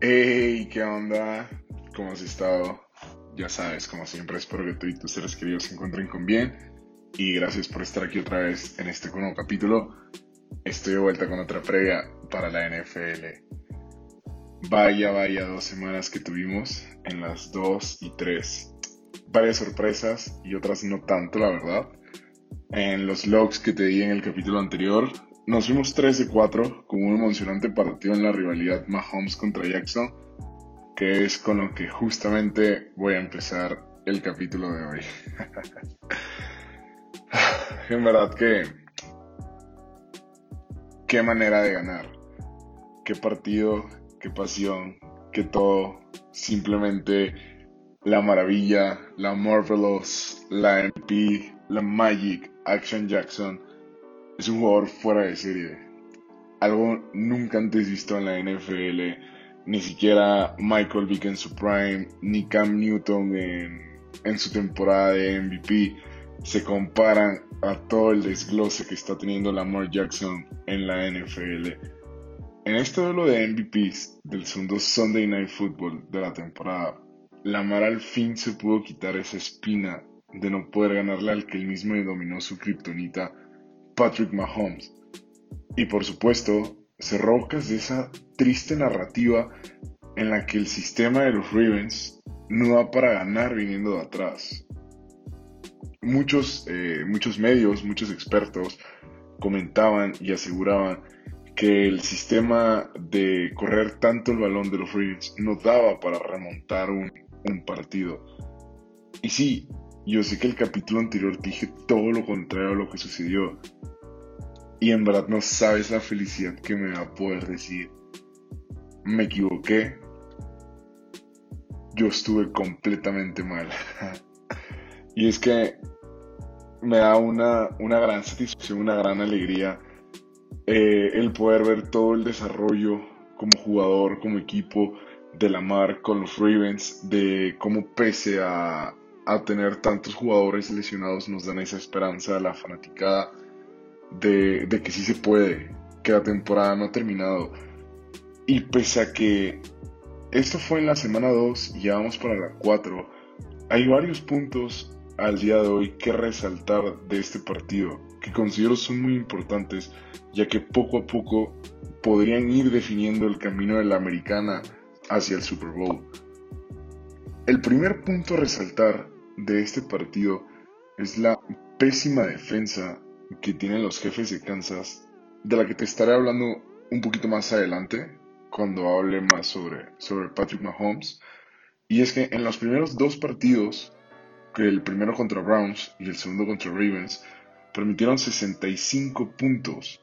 Hey, 0.00 0.68
¿qué 0.70 0.80
onda? 0.84 1.50
¿Cómo 1.96 2.12
has 2.12 2.22
estado? 2.22 2.80
Ya 3.34 3.48
sabes, 3.48 3.88
como 3.88 4.06
siempre, 4.06 4.38
espero 4.38 4.64
que 4.64 4.74
tú 4.74 4.86
y 4.86 4.96
tus 4.96 5.10
seres 5.10 5.34
queridos 5.34 5.64
se 5.64 5.74
encuentren 5.74 6.06
con 6.06 6.24
bien. 6.24 6.56
Y 7.14 7.34
gracias 7.34 7.66
por 7.66 7.82
estar 7.82 8.04
aquí 8.04 8.20
otra 8.20 8.38
vez 8.38 8.78
en 8.78 8.86
este 8.86 9.10
nuevo 9.10 9.34
capítulo. 9.34 9.96
Estoy 10.64 10.92
de 10.92 10.98
vuelta 11.00 11.28
con 11.28 11.40
otra 11.40 11.62
previa 11.62 12.04
para 12.30 12.48
la 12.48 12.68
NFL. 12.68 13.42
Vaya, 14.70 15.10
vaya 15.10 15.48
dos 15.48 15.64
semanas 15.64 16.10
que 16.10 16.20
tuvimos 16.20 16.86
en 17.02 17.20
las 17.20 17.50
2 17.50 17.98
y 18.02 18.12
3. 18.16 18.74
Varias 19.32 19.56
sorpresas 19.56 20.40
y 20.44 20.54
otras 20.54 20.84
no 20.84 21.02
tanto, 21.06 21.40
la 21.40 21.50
verdad. 21.50 21.88
En 22.70 23.04
los 23.08 23.26
logs 23.26 23.58
que 23.58 23.72
te 23.72 23.86
di 23.86 24.02
en 24.02 24.12
el 24.12 24.22
capítulo 24.22 24.60
anterior, 24.60 25.10
nos 25.48 25.64
fuimos 25.64 25.94
3 25.94 26.18
de 26.18 26.28
4 26.28 26.86
con 26.86 27.02
un 27.02 27.16
emocionante 27.16 27.70
partido 27.70 28.12
en 28.12 28.22
la 28.22 28.32
rivalidad 28.32 28.86
Mahomes 28.86 29.34
contra 29.34 29.66
Jackson, 29.66 30.12
que 30.94 31.24
es 31.24 31.38
con 31.38 31.56
lo 31.56 31.74
que 31.74 31.88
justamente 31.88 32.92
voy 32.96 33.14
a 33.14 33.20
empezar 33.20 33.82
el 34.04 34.20
capítulo 34.20 34.70
de 34.70 34.84
hoy. 34.84 35.00
en 37.88 38.04
verdad 38.04 38.34
que... 38.34 38.64
Qué 41.06 41.22
manera 41.22 41.62
de 41.62 41.72
ganar. 41.72 42.12
Qué 43.06 43.14
partido, 43.14 43.88
qué 44.20 44.28
pasión, 44.28 44.98
qué 45.32 45.44
todo. 45.44 45.98
Simplemente 46.30 47.32
la 48.04 48.20
maravilla, 48.20 49.00
la 49.16 49.34
marvelous, 49.34 50.46
la 50.50 50.84
MP, 50.84 51.54
la 51.70 51.80
magic, 51.80 52.52
Action 52.66 53.08
Jackson 53.08 53.62
es 54.38 54.48
un 54.48 54.60
jugador 54.60 54.86
fuera 54.86 55.22
de 55.22 55.36
serie. 55.36 55.78
Algo 56.60 57.02
nunca 57.12 57.58
antes 57.58 57.90
visto 57.90 58.16
en 58.16 58.24
la 58.24 58.38
NFL. 58.38 59.20
Ni 59.66 59.80
siquiera 59.80 60.54
Michael 60.58 61.06
Vick 61.06 61.24
en 61.24 61.36
su 61.36 61.54
prime, 61.54 62.08
ni 62.22 62.46
Cam 62.46 62.78
Newton 62.78 63.36
en, 63.36 64.38
su 64.38 64.50
temporada 64.52 65.12
de 65.12 65.40
MVP 65.40 65.96
se 66.44 66.62
comparan 66.62 67.40
a 67.62 67.74
todo 67.88 68.12
el 68.12 68.22
desglose 68.22 68.86
que 68.86 68.94
está 68.94 69.18
teniendo 69.18 69.52
Lamar 69.52 69.90
Jackson 69.90 70.46
en 70.66 70.86
la 70.86 71.10
NFL. 71.10 71.72
En 72.64 72.76
este 72.76 73.00
duelo 73.00 73.26
de 73.26 73.46
MVPs 73.48 74.20
del 74.22 74.46
segundo 74.46 74.78
Sunday 74.78 75.26
Night 75.26 75.48
Football 75.48 76.04
de 76.10 76.20
la 76.20 76.32
temporada, 76.32 77.00
Lamar 77.42 77.82
al 77.82 78.00
fin 78.00 78.36
se 78.36 78.52
pudo 78.52 78.82
quitar 78.82 79.16
esa 79.16 79.36
espina 79.36 80.02
de 80.32 80.50
no 80.50 80.70
poder 80.70 80.94
ganarle 80.94 81.32
al 81.32 81.46
que 81.46 81.58
él 81.58 81.66
mismo 81.66 81.96
dominó 82.04 82.40
su 82.40 82.58
kriptonita 82.58 83.32
Patrick 83.98 84.32
Mahomes. 84.32 84.94
Y 85.76 85.86
por 85.86 86.04
supuesto, 86.04 86.76
se 87.00 87.18
rocas 87.18 87.68
de 87.68 87.76
esa 87.76 88.10
triste 88.36 88.76
narrativa 88.76 89.50
en 90.16 90.30
la 90.30 90.46
que 90.46 90.56
el 90.58 90.68
sistema 90.68 91.22
de 91.22 91.32
los 91.32 91.52
Ravens 91.52 92.20
no 92.48 92.76
va 92.76 92.92
para 92.92 93.12
ganar 93.12 93.56
viniendo 93.56 93.96
de 93.96 94.02
atrás. 94.02 94.66
Muchos, 96.00 96.64
eh, 96.68 97.04
muchos 97.06 97.40
medios, 97.40 97.84
muchos 97.84 98.12
expertos 98.12 98.78
comentaban 99.40 100.12
y 100.20 100.32
aseguraban 100.32 101.02
que 101.56 101.88
el 101.88 102.00
sistema 102.00 102.90
de 103.00 103.50
correr 103.56 103.98
tanto 103.98 104.30
el 104.30 104.38
balón 104.38 104.70
de 104.70 104.78
los 104.78 104.92
Ravens 104.92 105.34
no 105.38 105.56
daba 105.56 105.98
para 105.98 106.20
remontar 106.20 106.90
un, 106.90 107.12
un 107.50 107.64
partido. 107.64 108.24
Y 109.22 109.28
sí, 109.30 109.68
yo 110.12 110.22
sé 110.22 110.38
que 110.38 110.46
el 110.46 110.54
capítulo 110.54 111.00
anterior 111.00 111.40
dije 111.40 111.70
todo 111.86 112.10
lo 112.10 112.24
contrario 112.24 112.70
a 112.70 112.74
lo 112.74 112.88
que 112.88 112.98
sucedió. 112.98 113.58
Y 114.80 114.92
en 114.92 115.04
verdad 115.04 115.28
no 115.28 115.40
sabes 115.40 115.90
la 115.90 116.00
felicidad 116.00 116.54
que 116.60 116.76
me 116.76 116.92
va 116.92 117.00
a 117.00 117.14
poder 117.14 117.46
decir. 117.46 117.90
Me 119.04 119.24
equivoqué. 119.24 119.98
Yo 121.96 122.06
estuve 122.06 122.50
completamente 122.52 123.42
mal. 123.42 123.68
y 125.16 125.28
es 125.28 125.38
que 125.38 125.76
me 126.80 126.98
da 126.98 127.16
una, 127.16 127.70
una 127.80 127.98
gran 127.98 128.22
satisfacción, 128.22 128.78
una 128.78 128.94
gran 128.94 129.20
alegría 129.20 129.80
eh, 130.70 131.12
el 131.14 131.32
poder 131.32 131.64
ver 131.64 131.88
todo 131.88 132.12
el 132.12 132.24
desarrollo 132.24 133.00
como 133.38 133.58
jugador, 133.58 134.20
como 134.20 134.38
equipo 134.38 134.92
de 135.38 135.48
la 135.48 135.62
mar 135.62 136.02
con 136.02 136.20
los 136.20 136.36
Ravens, 136.36 137.08
de 137.08 137.56
cómo 137.58 137.86
pese 137.94 138.40
a, 138.42 138.94
a 139.28 139.44
tener 139.44 139.76
tantos 139.76 140.14
jugadores 140.14 140.70
lesionados 140.70 141.28
nos 141.28 141.44
dan 141.44 141.58
esa 141.58 141.76
esperanza 141.76 142.38
a 142.38 142.40
la 142.40 142.54
fanaticada 142.54 143.30
de, 144.10 144.66
que 144.82 144.90
sí 144.90 145.02
se 145.02 145.14
puede, 145.14 145.70
que 146.02 146.12
la 146.12 146.22
temporada 146.22 146.74
no 146.74 146.86
ha 146.86 146.92
terminado. 146.92 147.52
Y 148.46 148.60
pese 148.60 149.02
a 149.02 149.12
que 149.12 149.60
esto 150.32 150.58
fue 150.58 150.78
en 150.78 150.86
la 150.86 150.96
semana 150.96 151.28
2 151.28 151.76
y 151.76 151.82
ya 151.82 151.96
vamos 151.96 152.16
para 152.16 152.36
la 152.36 152.54
4, 152.58 153.06
hay 153.68 153.86
varios 153.86 154.22
puntos 154.22 154.96
al 155.18 155.38
día 155.38 155.56
de 155.56 155.68
hoy 155.68 155.90
que 155.98 156.12
resaltar 156.12 156.98
de 157.08 157.18
este 157.18 157.38
partido 157.38 158.00
que 158.22 158.32
considero 158.32 158.76
son 158.76 159.02
muy 159.02 159.14
importantes 159.14 159.92
ya 160.32 160.46
que 160.48 160.60
poco 160.60 160.98
a 160.98 161.06
poco 161.06 161.54
podrían 162.02 162.48
ir 162.50 162.70
definiendo 162.70 163.26
el 163.26 163.38
camino 163.38 163.76
de 163.76 163.84
la 163.84 163.96
americana 163.96 164.62
hacia 165.10 165.36
el 165.36 165.42
Super 165.42 165.68
Bowl. 165.68 166.00
El 167.46 167.60
primer 167.60 168.02
punto 168.04 168.34
a 168.34 168.38
resaltar 168.38 169.17
de 169.38 169.62
este 169.62 169.82
partido 169.82 170.44
es 170.96 171.16
la 171.16 171.38
pésima 171.78 172.22
defensa 172.22 173.00
que 173.40 173.54
tienen 173.54 173.82
los 173.82 174.00
jefes 174.00 174.30
de 174.30 174.40
Kansas, 174.40 175.06
de 175.44 175.56
la 175.56 175.66
que 175.66 175.74
te 175.74 175.84
estaré 175.84 176.12
hablando 176.12 176.62
un 176.90 177.00
poquito 177.00 177.28
más 177.28 177.52
adelante, 177.52 178.18
cuando 178.50 178.88
hable 178.88 179.20
más 179.20 179.46
sobre, 179.46 179.90
sobre 179.98 180.30
Patrick 180.30 180.60
Mahomes. 180.60 181.20
Y 181.86 182.02
es 182.02 182.12
que 182.12 182.28
en 182.32 182.42
los 182.42 182.58
primeros 182.58 182.96
dos 182.96 183.16
partidos, 183.16 183.92
el 184.56 184.82
primero 184.82 185.14
contra 185.14 185.40
Browns 185.40 185.94
y 186.00 186.08
el 186.08 186.16
segundo 186.16 186.46
contra 186.46 186.70
Ravens, 186.70 187.24
permitieron 187.72 188.18
65 188.18 189.36
puntos. 189.36 190.00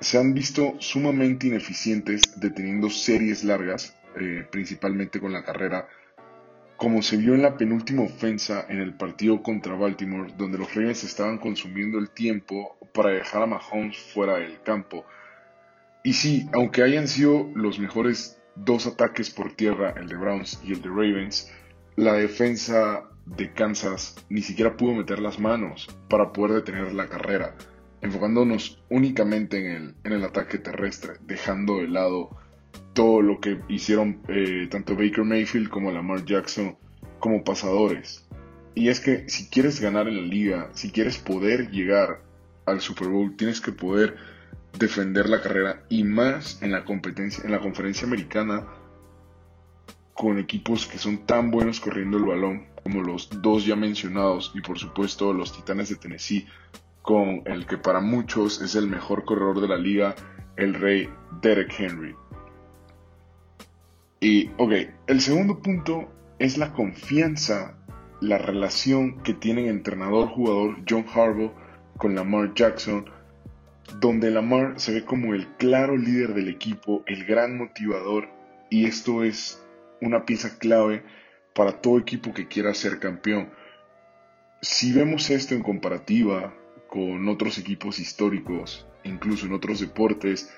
Se 0.00 0.16
han 0.16 0.32
visto 0.32 0.76
sumamente 0.78 1.48
ineficientes 1.48 2.22
deteniendo 2.36 2.88
series 2.88 3.42
largas, 3.42 3.96
eh, 4.20 4.46
principalmente 4.48 5.18
con 5.18 5.32
la 5.32 5.42
carrera, 5.42 5.88
como 6.78 7.02
se 7.02 7.16
vio 7.16 7.34
en 7.34 7.42
la 7.42 7.56
penúltima 7.56 8.04
ofensa 8.04 8.64
en 8.68 8.78
el 8.78 8.94
partido 8.94 9.42
contra 9.42 9.74
Baltimore, 9.74 10.32
donde 10.38 10.58
los 10.58 10.72
Ravens 10.72 11.02
estaban 11.02 11.38
consumiendo 11.38 11.98
el 11.98 12.08
tiempo 12.08 12.78
para 12.94 13.10
dejar 13.10 13.42
a 13.42 13.46
Mahomes 13.46 13.98
fuera 13.98 14.36
del 14.36 14.62
campo. 14.62 15.04
Y 16.04 16.12
sí, 16.12 16.48
aunque 16.52 16.84
hayan 16.84 17.08
sido 17.08 17.50
los 17.56 17.80
mejores 17.80 18.40
dos 18.54 18.86
ataques 18.86 19.28
por 19.28 19.56
tierra, 19.56 19.92
el 19.96 20.08
de 20.08 20.16
Browns 20.16 20.60
y 20.64 20.72
el 20.72 20.80
de 20.80 20.88
Ravens, 20.88 21.52
la 21.96 22.12
defensa 22.12 23.02
de 23.26 23.52
Kansas 23.52 24.24
ni 24.28 24.40
siquiera 24.40 24.76
pudo 24.76 24.94
meter 24.94 25.18
las 25.18 25.40
manos 25.40 25.88
para 26.08 26.32
poder 26.32 26.62
detener 26.62 26.94
la 26.94 27.08
carrera, 27.08 27.56
enfocándonos 28.02 28.84
únicamente 28.88 29.58
en 29.58 29.66
el, 29.66 29.94
en 30.04 30.12
el 30.12 30.22
ataque 30.22 30.58
terrestre, 30.58 31.14
dejando 31.26 31.78
de 31.78 31.88
lado 31.88 32.38
todo 32.98 33.22
lo 33.22 33.38
que 33.38 33.60
hicieron 33.68 34.22
eh, 34.26 34.66
tanto 34.68 34.96
Baker 34.96 35.22
Mayfield 35.22 35.68
como 35.68 35.92
Lamar 35.92 36.24
Jackson 36.24 36.76
como 37.20 37.44
pasadores. 37.44 38.26
Y 38.74 38.88
es 38.88 38.98
que 38.98 39.28
si 39.28 39.48
quieres 39.48 39.80
ganar 39.80 40.08
en 40.08 40.16
la 40.16 40.22
liga, 40.22 40.70
si 40.72 40.90
quieres 40.90 41.16
poder 41.16 41.70
llegar 41.70 42.22
al 42.66 42.80
Super 42.80 43.06
Bowl, 43.06 43.36
tienes 43.36 43.60
que 43.60 43.70
poder 43.70 44.16
defender 44.76 45.28
la 45.28 45.40
carrera 45.40 45.84
y 45.88 46.02
más 46.02 46.60
en 46.60 46.72
la 46.72 46.84
competencia, 46.84 47.44
en 47.44 47.52
la 47.52 47.60
conferencia 47.60 48.04
americana, 48.04 48.66
con 50.12 50.40
equipos 50.40 50.84
que 50.88 50.98
son 50.98 51.24
tan 51.24 51.52
buenos 51.52 51.78
corriendo 51.78 52.16
el 52.16 52.24
balón 52.24 52.66
como 52.82 53.00
los 53.00 53.30
dos 53.42 53.64
ya 53.64 53.76
mencionados 53.76 54.50
y 54.56 54.60
por 54.60 54.76
supuesto 54.76 55.32
los 55.32 55.52
Titanes 55.52 55.88
de 55.90 55.94
Tennessee, 55.94 56.48
con 57.02 57.42
el 57.44 57.64
que 57.64 57.78
para 57.78 58.00
muchos 58.00 58.60
es 58.60 58.74
el 58.74 58.88
mejor 58.88 59.24
corredor 59.24 59.60
de 59.60 59.68
la 59.68 59.76
liga, 59.76 60.16
el 60.56 60.74
rey 60.74 61.08
Derek 61.40 61.72
Henry. 61.78 62.16
Y, 64.20 64.50
ok, 64.58 64.72
el 65.06 65.20
segundo 65.20 65.60
punto 65.60 66.10
es 66.38 66.58
la 66.58 66.72
confianza, 66.72 67.76
la 68.20 68.38
relación 68.38 69.22
que 69.22 69.32
tiene 69.32 69.64
el 69.64 69.68
entrenador-jugador 69.68 70.78
John 70.88 71.06
Harbaugh 71.12 71.52
con 71.96 72.16
Lamar 72.16 72.52
Jackson, 72.54 73.08
donde 74.00 74.30
Lamar 74.30 74.80
se 74.80 74.92
ve 74.92 75.04
como 75.04 75.34
el 75.34 75.46
claro 75.56 75.96
líder 75.96 76.34
del 76.34 76.48
equipo, 76.48 77.04
el 77.06 77.24
gran 77.24 77.56
motivador, 77.56 78.28
y 78.70 78.86
esto 78.86 79.22
es 79.22 79.64
una 80.00 80.24
pieza 80.24 80.58
clave 80.58 81.04
para 81.54 81.80
todo 81.80 81.98
equipo 81.98 82.34
que 82.34 82.48
quiera 82.48 82.74
ser 82.74 82.98
campeón. 82.98 83.50
Si 84.62 84.92
vemos 84.92 85.30
esto 85.30 85.54
en 85.54 85.62
comparativa 85.62 86.54
con 86.88 87.28
otros 87.28 87.58
equipos 87.58 88.00
históricos, 88.00 88.86
incluso 89.04 89.46
en 89.46 89.52
otros 89.52 89.78
deportes, 89.80 90.52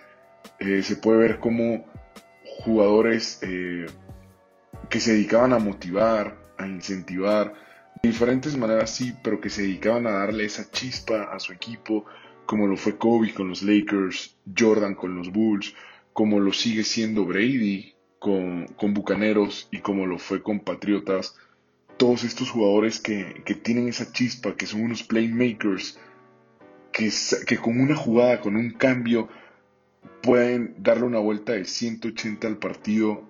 eh, 0.58 0.82
se 0.82 0.96
puede 0.96 1.18
ver 1.18 1.38
como 1.38 1.84
jugadores 2.58 3.38
eh, 3.42 3.86
que 4.88 5.00
se 5.00 5.12
dedicaban 5.12 5.52
a 5.52 5.58
motivar, 5.58 6.36
a 6.58 6.66
incentivar, 6.66 7.54
de 8.02 8.08
diferentes 8.08 8.56
maneras 8.56 8.90
sí, 8.90 9.14
pero 9.22 9.40
que 9.40 9.50
se 9.50 9.62
dedicaban 9.62 10.06
a 10.06 10.12
darle 10.12 10.44
esa 10.44 10.70
chispa 10.70 11.24
a 11.32 11.38
su 11.38 11.52
equipo, 11.52 12.06
como 12.46 12.66
lo 12.66 12.76
fue 12.76 12.96
Kobe 12.96 13.32
con 13.32 13.48
los 13.48 13.62
Lakers, 13.62 14.36
Jordan 14.58 14.94
con 14.94 15.16
los 15.16 15.30
Bulls, 15.30 15.74
como 16.12 16.40
lo 16.40 16.52
sigue 16.52 16.82
siendo 16.82 17.24
Brady 17.24 17.94
con, 18.18 18.66
con 18.76 18.94
Bucaneros 18.94 19.68
y 19.70 19.78
como 19.78 20.06
lo 20.06 20.18
fue 20.18 20.42
con 20.42 20.60
Patriotas, 20.60 21.36
todos 21.96 22.24
estos 22.24 22.50
jugadores 22.50 22.98
que, 23.00 23.42
que 23.44 23.54
tienen 23.54 23.88
esa 23.88 24.10
chispa, 24.10 24.54
que 24.56 24.66
son 24.66 24.82
unos 24.82 25.02
playmakers, 25.02 25.98
que, 26.92 27.10
que 27.46 27.58
con 27.58 27.80
una 27.80 27.94
jugada, 27.94 28.40
con 28.40 28.56
un 28.56 28.70
cambio, 28.70 29.28
pueden 30.22 30.74
darle 30.78 31.04
una 31.04 31.18
vuelta 31.18 31.52
de 31.52 31.64
180 31.64 32.46
al 32.46 32.58
partido 32.58 33.28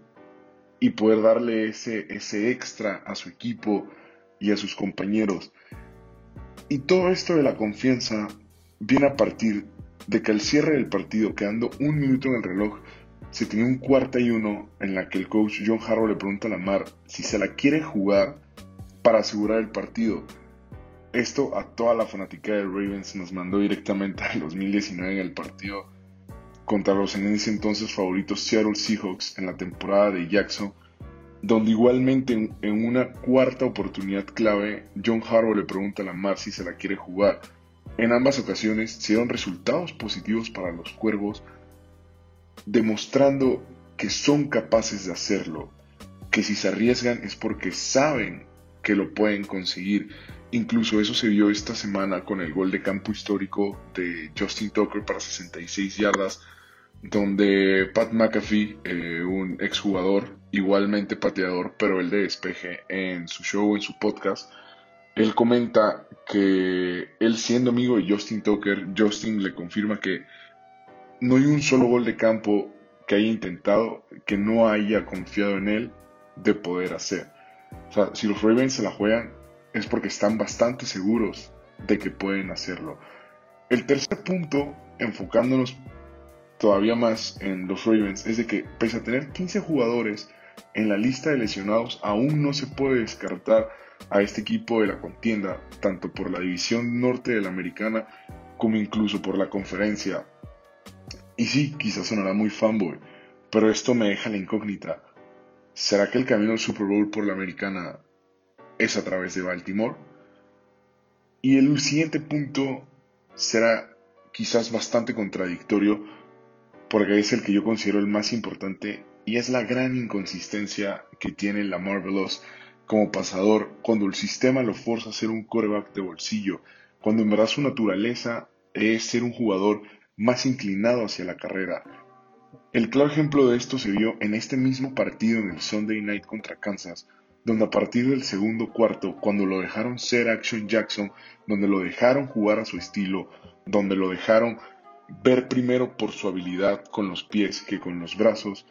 y 0.81 0.91
poder 0.91 1.23
darle 1.23 1.69
ese, 1.69 2.07
ese 2.15 2.51
extra 2.51 3.03
a 3.07 3.15
su 3.15 3.29
equipo 3.29 3.87
y 4.39 4.51
a 4.51 4.57
sus 4.57 4.75
compañeros. 4.75 5.53
Y 6.69 6.79
todo 6.79 7.11
esto 7.11 7.37
de 7.37 7.43
la 7.43 7.57
confianza 7.57 8.29
viene 8.79 9.07
a 9.07 9.17
partir 9.17 9.67
de 10.07 10.23
que 10.23 10.33
al 10.33 10.41
cierre 10.41 10.73
del 10.75 10.89
partido, 10.89 11.35
quedando 11.35 11.71
un 11.79 11.99
minuto 11.99 12.29
en 12.29 12.37
el 12.37 12.43
reloj, 12.43 12.79
se 13.31 13.47
tenía 13.47 13.67
un 13.67 13.79
cuarta 13.79 14.19
y 14.19 14.31
uno 14.31 14.71
en 14.81 14.95
la 14.95 15.09
que 15.09 15.19
el 15.19 15.29
coach 15.29 15.61
John 15.65 15.79
Harrow 15.87 16.09
le 16.09 16.17
pregunta 16.17 16.49
a 16.49 16.51
Lamar 16.51 16.87
si 17.07 17.23
se 17.23 17.39
la 17.39 17.55
quiere 17.55 17.83
jugar 17.83 18.41
para 19.03 19.19
asegurar 19.19 19.59
el 19.59 19.71
partido. 19.71 20.25
Esto 21.13 21.57
a 21.57 21.65
toda 21.75 21.95
la 21.95 22.07
fanática 22.07 22.53
de 22.53 22.63
Ravens 22.63 23.15
nos 23.17 23.33
mandó 23.33 23.59
directamente 23.59 24.25
al 24.25 24.41
2019 24.41 25.13
en 25.13 25.19
el 25.19 25.33
partido 25.33 26.00
contra 26.71 26.95
los 26.95 27.17
en 27.17 27.27
ese 27.35 27.51
entonces 27.51 27.93
favoritos 27.93 28.45
Seattle 28.45 28.77
Seahawks 28.77 29.37
en 29.39 29.47
la 29.47 29.57
temporada 29.57 30.13
de 30.13 30.29
Jackson, 30.29 30.73
donde 31.43 31.73
igualmente 31.73 32.33
en, 32.63 32.85
una 32.85 33.13
cuarta 33.13 33.65
oportunidad 33.65 34.25
clave 34.25 34.85
John 35.05 35.21
Harbaugh 35.21 35.57
le 35.57 35.65
pregunta 35.65 36.03
a 36.03 36.05
Lamar 36.07 36.39
si 36.39 36.53
se 36.53 36.63
la 36.63 36.77
quiere 36.77 36.95
jugar. 36.95 37.41
En 37.99 38.13
ambas 38.13 38.39
ocasiones 38.39 38.93
se 38.93 39.15
dieron 39.15 39.29
resultados 39.29 39.93
positivos 39.93 40.49
para 40.49 40.71
los 40.71 40.93
cuervos, 40.93 41.43
demostrando 42.67 43.67
que 43.97 44.09
son 44.09 44.47
capaces 44.47 45.07
de 45.07 45.13
hacerlo, 45.13 45.73
que 46.31 46.45
si 46.45 46.55
se 46.55 46.69
arriesgan 46.69 47.25
es 47.25 47.35
porque 47.35 47.73
saben 47.73 48.47
que 48.85 48.95
lo 48.95 49.13
pueden 49.13 49.43
conseguir. 49.43 50.11
Incluso 50.53 51.01
eso 51.01 51.15
se 51.15 51.27
vio 51.27 51.51
esta 51.51 51.75
semana 51.75 52.25
con 52.25 52.41
el 52.41 52.55
gol 52.55 52.71
de 52.71 52.81
campo 52.81 53.11
histórico 53.11 53.77
de 53.93 54.31
Justin 54.39 54.71
Tucker 54.71 55.05
para 55.05 55.19
66 55.19 55.97
yardas 55.97 56.41
donde 57.03 57.91
Pat 57.95 58.13
McAfee, 58.13 58.79
eh, 58.85 59.23
un 59.23 59.57
exjugador, 59.61 60.37
igualmente 60.51 61.17
pateador, 61.17 61.75
pero 61.79 62.01
el 62.01 62.11
de 62.11 62.23
despeje, 62.23 62.81
en 62.89 63.29
su 63.29 63.43
show, 63.43 63.75
en 63.75 63.83
su 63.83 63.99
podcast, 63.99 64.53
él 65.15 65.35
comenta 65.35 66.07
que 66.27 67.09
él 67.19 67.37
siendo 67.37 67.71
amigo 67.71 67.97
de 67.97 68.09
Justin 68.09 68.43
Tucker, 68.43 68.89
Justin 68.97 69.43
le 69.43 69.55
confirma 69.55 70.01
que 70.01 70.25
no 71.21 71.37
hay 71.37 71.45
un 71.45 71.63
solo 71.63 71.87
gol 71.87 72.05
de 72.05 72.17
campo 72.17 72.71
que 73.07 73.17
haya 73.17 73.27
intentado, 73.27 74.05
que 74.27 74.37
no 74.37 74.69
haya 74.69 75.05
confiado 75.05 75.59
en 75.59 75.69
él 75.69 75.93
de 76.37 76.55
poder 76.55 76.95
hacer. 76.95 77.27
O 77.89 77.93
sea, 77.93 78.11
si 78.15 78.27
los 78.27 78.43
Ravens 78.43 78.75
se 78.75 78.83
la 78.83 78.91
juegan 78.91 79.33
es 79.73 79.87
porque 79.87 80.09
están 80.09 80.39
bastante 80.39 80.87
seguros 80.87 81.53
de 81.87 81.99
que 81.99 82.11
pueden 82.11 82.51
hacerlo. 82.51 82.99
El 83.69 83.87
tercer 83.87 84.23
punto, 84.25 84.75
enfocándonos 84.99 85.77
todavía 86.61 86.95
más 86.95 87.41
en 87.41 87.67
los 87.67 87.87
Ravens 87.87 88.27
es 88.27 88.37
de 88.37 88.47
que 88.47 88.65
pese 88.79 88.99
a 88.99 89.03
tener 89.03 89.31
15 89.33 89.61
jugadores 89.61 90.29
en 90.75 90.91
la 90.91 90.99
lista 90.99 91.31
de 91.31 91.39
lesionados, 91.39 91.99
aún 92.03 92.43
no 92.43 92.53
se 92.53 92.67
puede 92.67 93.01
descartar 93.01 93.71
a 94.11 94.21
este 94.21 94.43
equipo 94.43 94.81
de 94.81 94.89
la 94.89 95.01
contienda, 95.01 95.61
tanto 95.81 96.13
por 96.13 96.31
la 96.31 96.39
división 96.39 97.01
norte 97.01 97.33
de 97.33 97.41
la 97.41 97.49
americana 97.49 98.07
como 98.59 98.77
incluso 98.77 99.23
por 99.23 99.39
la 99.39 99.49
conferencia. 99.49 100.27
Y 101.37 101.47
sí, 101.47 101.75
quizás 101.79 102.09
sonará 102.09 102.35
muy 102.35 102.51
fanboy, 102.51 102.99
pero 103.51 103.71
esto 103.71 103.95
me 103.95 104.11
deja 104.11 104.29
la 104.29 104.37
incógnita. 104.37 105.03
¿Será 105.73 106.11
que 106.11 106.19
el 106.19 106.27
camino 106.27 106.53
al 106.53 106.59
Super 106.59 106.87
Bowl 106.87 107.11
por 107.11 107.25
la 107.25 107.33
americana 107.33 108.01
es 108.79 108.99
a 108.99 109.05
través 109.05 109.35
de 109.35 109.43
Baltimore? 109.43 109.97
Y 111.41 111.57
el 111.57 111.81
siguiente 111.81 112.21
punto 112.21 112.87
será 113.35 113.97
quizás 114.33 114.71
bastante 114.71 115.15
contradictorio, 115.15 116.05
porque 116.91 117.21
es 117.21 117.33
el 117.33 117.43
que 117.43 117.53
yo 117.53 117.63
considero 117.63 118.01
el 118.01 118.09
más 118.09 118.33
importante 118.33 119.05
y 119.25 119.37
es 119.37 119.49
la 119.49 119.63
gran 119.63 119.97
inconsistencia 119.97 121.05
que 121.21 121.31
tiene 121.31 121.63
la 121.63 121.79
Marvelous 121.79 122.43
como 122.85 123.13
pasador 123.13 123.71
cuando 123.83 124.07
el 124.07 124.15
sistema 124.15 124.65
lo 124.65 124.75
forza 124.75 125.11
a 125.11 125.13
ser 125.13 125.31
un 125.31 125.45
coreback 125.45 125.95
de 125.95 126.01
bolsillo, 126.01 126.63
cuando 127.01 127.23
en 127.23 127.31
verdad 127.31 127.47
su 127.47 127.63
naturaleza 127.63 128.49
es 128.75 129.05
ser 129.05 129.23
un 129.23 129.33
jugador 129.33 129.83
más 130.17 130.47
inclinado 130.47 131.05
hacia 131.05 131.25
la 131.25 131.37
carrera. 131.37 131.85
El 132.73 132.91
claro 132.91 133.11
ejemplo 133.11 133.49
de 133.49 133.57
esto 133.57 133.79
se 133.79 133.93
vio 133.93 134.17
en 134.21 134.35
este 134.35 134.57
mismo 134.57 134.93
partido 134.93 135.39
en 135.39 135.51
el 135.51 135.61
Sunday 135.61 136.03
Night 136.03 136.27
contra 136.27 136.57
Kansas, 136.57 137.07
donde 137.45 137.67
a 137.67 137.71
partir 137.71 138.11
del 138.11 138.25
segundo 138.25 138.73
cuarto, 138.73 139.17
cuando 139.21 139.47
lo 139.47 139.61
dejaron 139.61 140.01
ser 140.01 140.29
Action 140.29 140.69
Jackson, 140.69 141.13
donde 141.47 141.69
lo 141.69 141.79
dejaron 141.79 142.27
jugar 142.27 142.59
a 142.59 142.65
su 142.65 142.77
estilo, 142.77 143.31
donde 143.65 143.95
lo 143.95 144.11
dejaron 144.11 144.59
ver 145.23 145.49
primero 145.49 145.97
por 145.97 146.13
su 146.13 146.29
habilidad 146.29 146.85
con 146.85 147.09
los 147.09 147.25
pies 147.25 147.63
que 147.63 147.81
con 147.81 148.01
los 148.01 148.17
brazos, 148.17 148.67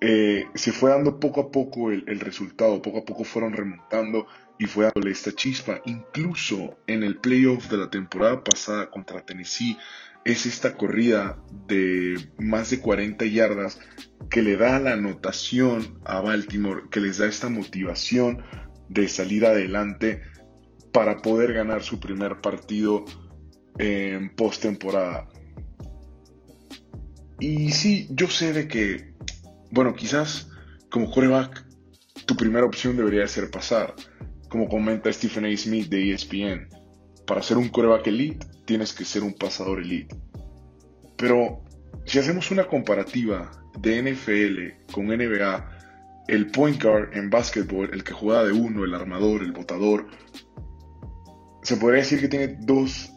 eh, 0.00 0.46
se 0.54 0.72
fue 0.72 0.90
dando 0.90 1.20
poco 1.20 1.40
a 1.40 1.50
poco 1.52 1.92
el, 1.92 2.18
resultado, 2.20 2.82
poco 2.82 2.98
a 2.98 3.04
poco 3.04 3.22
fueron 3.22 3.52
remontando 3.52 4.26
y 4.58 4.66
fue 4.66 4.86
dándole 4.86 5.12
esta 5.12 5.32
chispa. 5.32 5.80
Incluso 5.84 6.76
en 6.88 7.04
el 7.04 7.18
playoff 7.18 7.70
de 7.70 7.76
la 7.76 7.90
temporada 7.90 8.42
pasada 8.42 8.90
contra 8.90 9.24
Tennessee, 9.24 9.78
es 10.24 10.46
esta 10.46 10.76
corrida 10.76 11.38
de 11.66 12.16
más 12.38 12.70
de 12.70 12.80
40 12.80 13.24
yardas 13.26 13.80
que 14.30 14.42
le 14.42 14.56
da 14.56 14.78
la 14.78 14.92
anotación 14.92 15.98
a 16.04 16.20
Baltimore, 16.20 16.82
que 16.90 17.00
les 17.00 17.18
da 17.18 17.26
esta 17.26 17.48
motivación 17.48 18.42
de 18.88 19.08
salir 19.08 19.46
adelante 19.46 20.22
para 20.92 21.18
poder 21.22 21.52
ganar 21.52 21.82
su 21.82 21.98
primer 21.98 22.40
partido 22.40 23.04
en 23.78 24.34
postemporada. 24.34 25.28
Y 27.42 27.72
sí, 27.72 28.06
yo 28.10 28.28
sé 28.28 28.52
de 28.52 28.68
que, 28.68 29.14
bueno, 29.72 29.96
quizás 29.96 30.48
como 30.92 31.10
coreback, 31.10 31.66
tu 32.24 32.36
primera 32.36 32.64
opción 32.64 32.96
debería 32.96 33.26
ser 33.26 33.50
pasar. 33.50 33.96
Como 34.48 34.68
comenta 34.68 35.12
Stephen 35.12 35.46
A. 35.46 35.56
Smith 35.56 35.88
de 35.88 36.12
ESPN, 36.12 36.68
para 37.26 37.42
ser 37.42 37.56
un 37.56 37.68
coreback 37.68 38.06
elite 38.06 38.46
tienes 38.64 38.92
que 38.92 39.04
ser 39.04 39.24
un 39.24 39.32
pasador 39.32 39.80
elite. 39.80 40.14
Pero 41.16 41.64
si 42.06 42.20
hacemos 42.20 42.52
una 42.52 42.68
comparativa 42.68 43.50
de 43.76 44.02
NFL 44.02 44.92
con 44.92 45.06
NBA, 45.08 46.24
el 46.28 46.46
point 46.52 46.80
guard 46.80 47.12
en 47.16 47.28
básquetbol, 47.28 47.90
el 47.92 48.04
que 48.04 48.12
juega 48.12 48.44
de 48.44 48.52
uno, 48.52 48.84
el 48.84 48.94
armador, 48.94 49.42
el 49.42 49.50
botador, 49.50 50.06
se 51.64 51.76
podría 51.76 52.02
decir 52.02 52.20
que 52.20 52.28
tiene 52.28 52.56
dos 52.60 53.10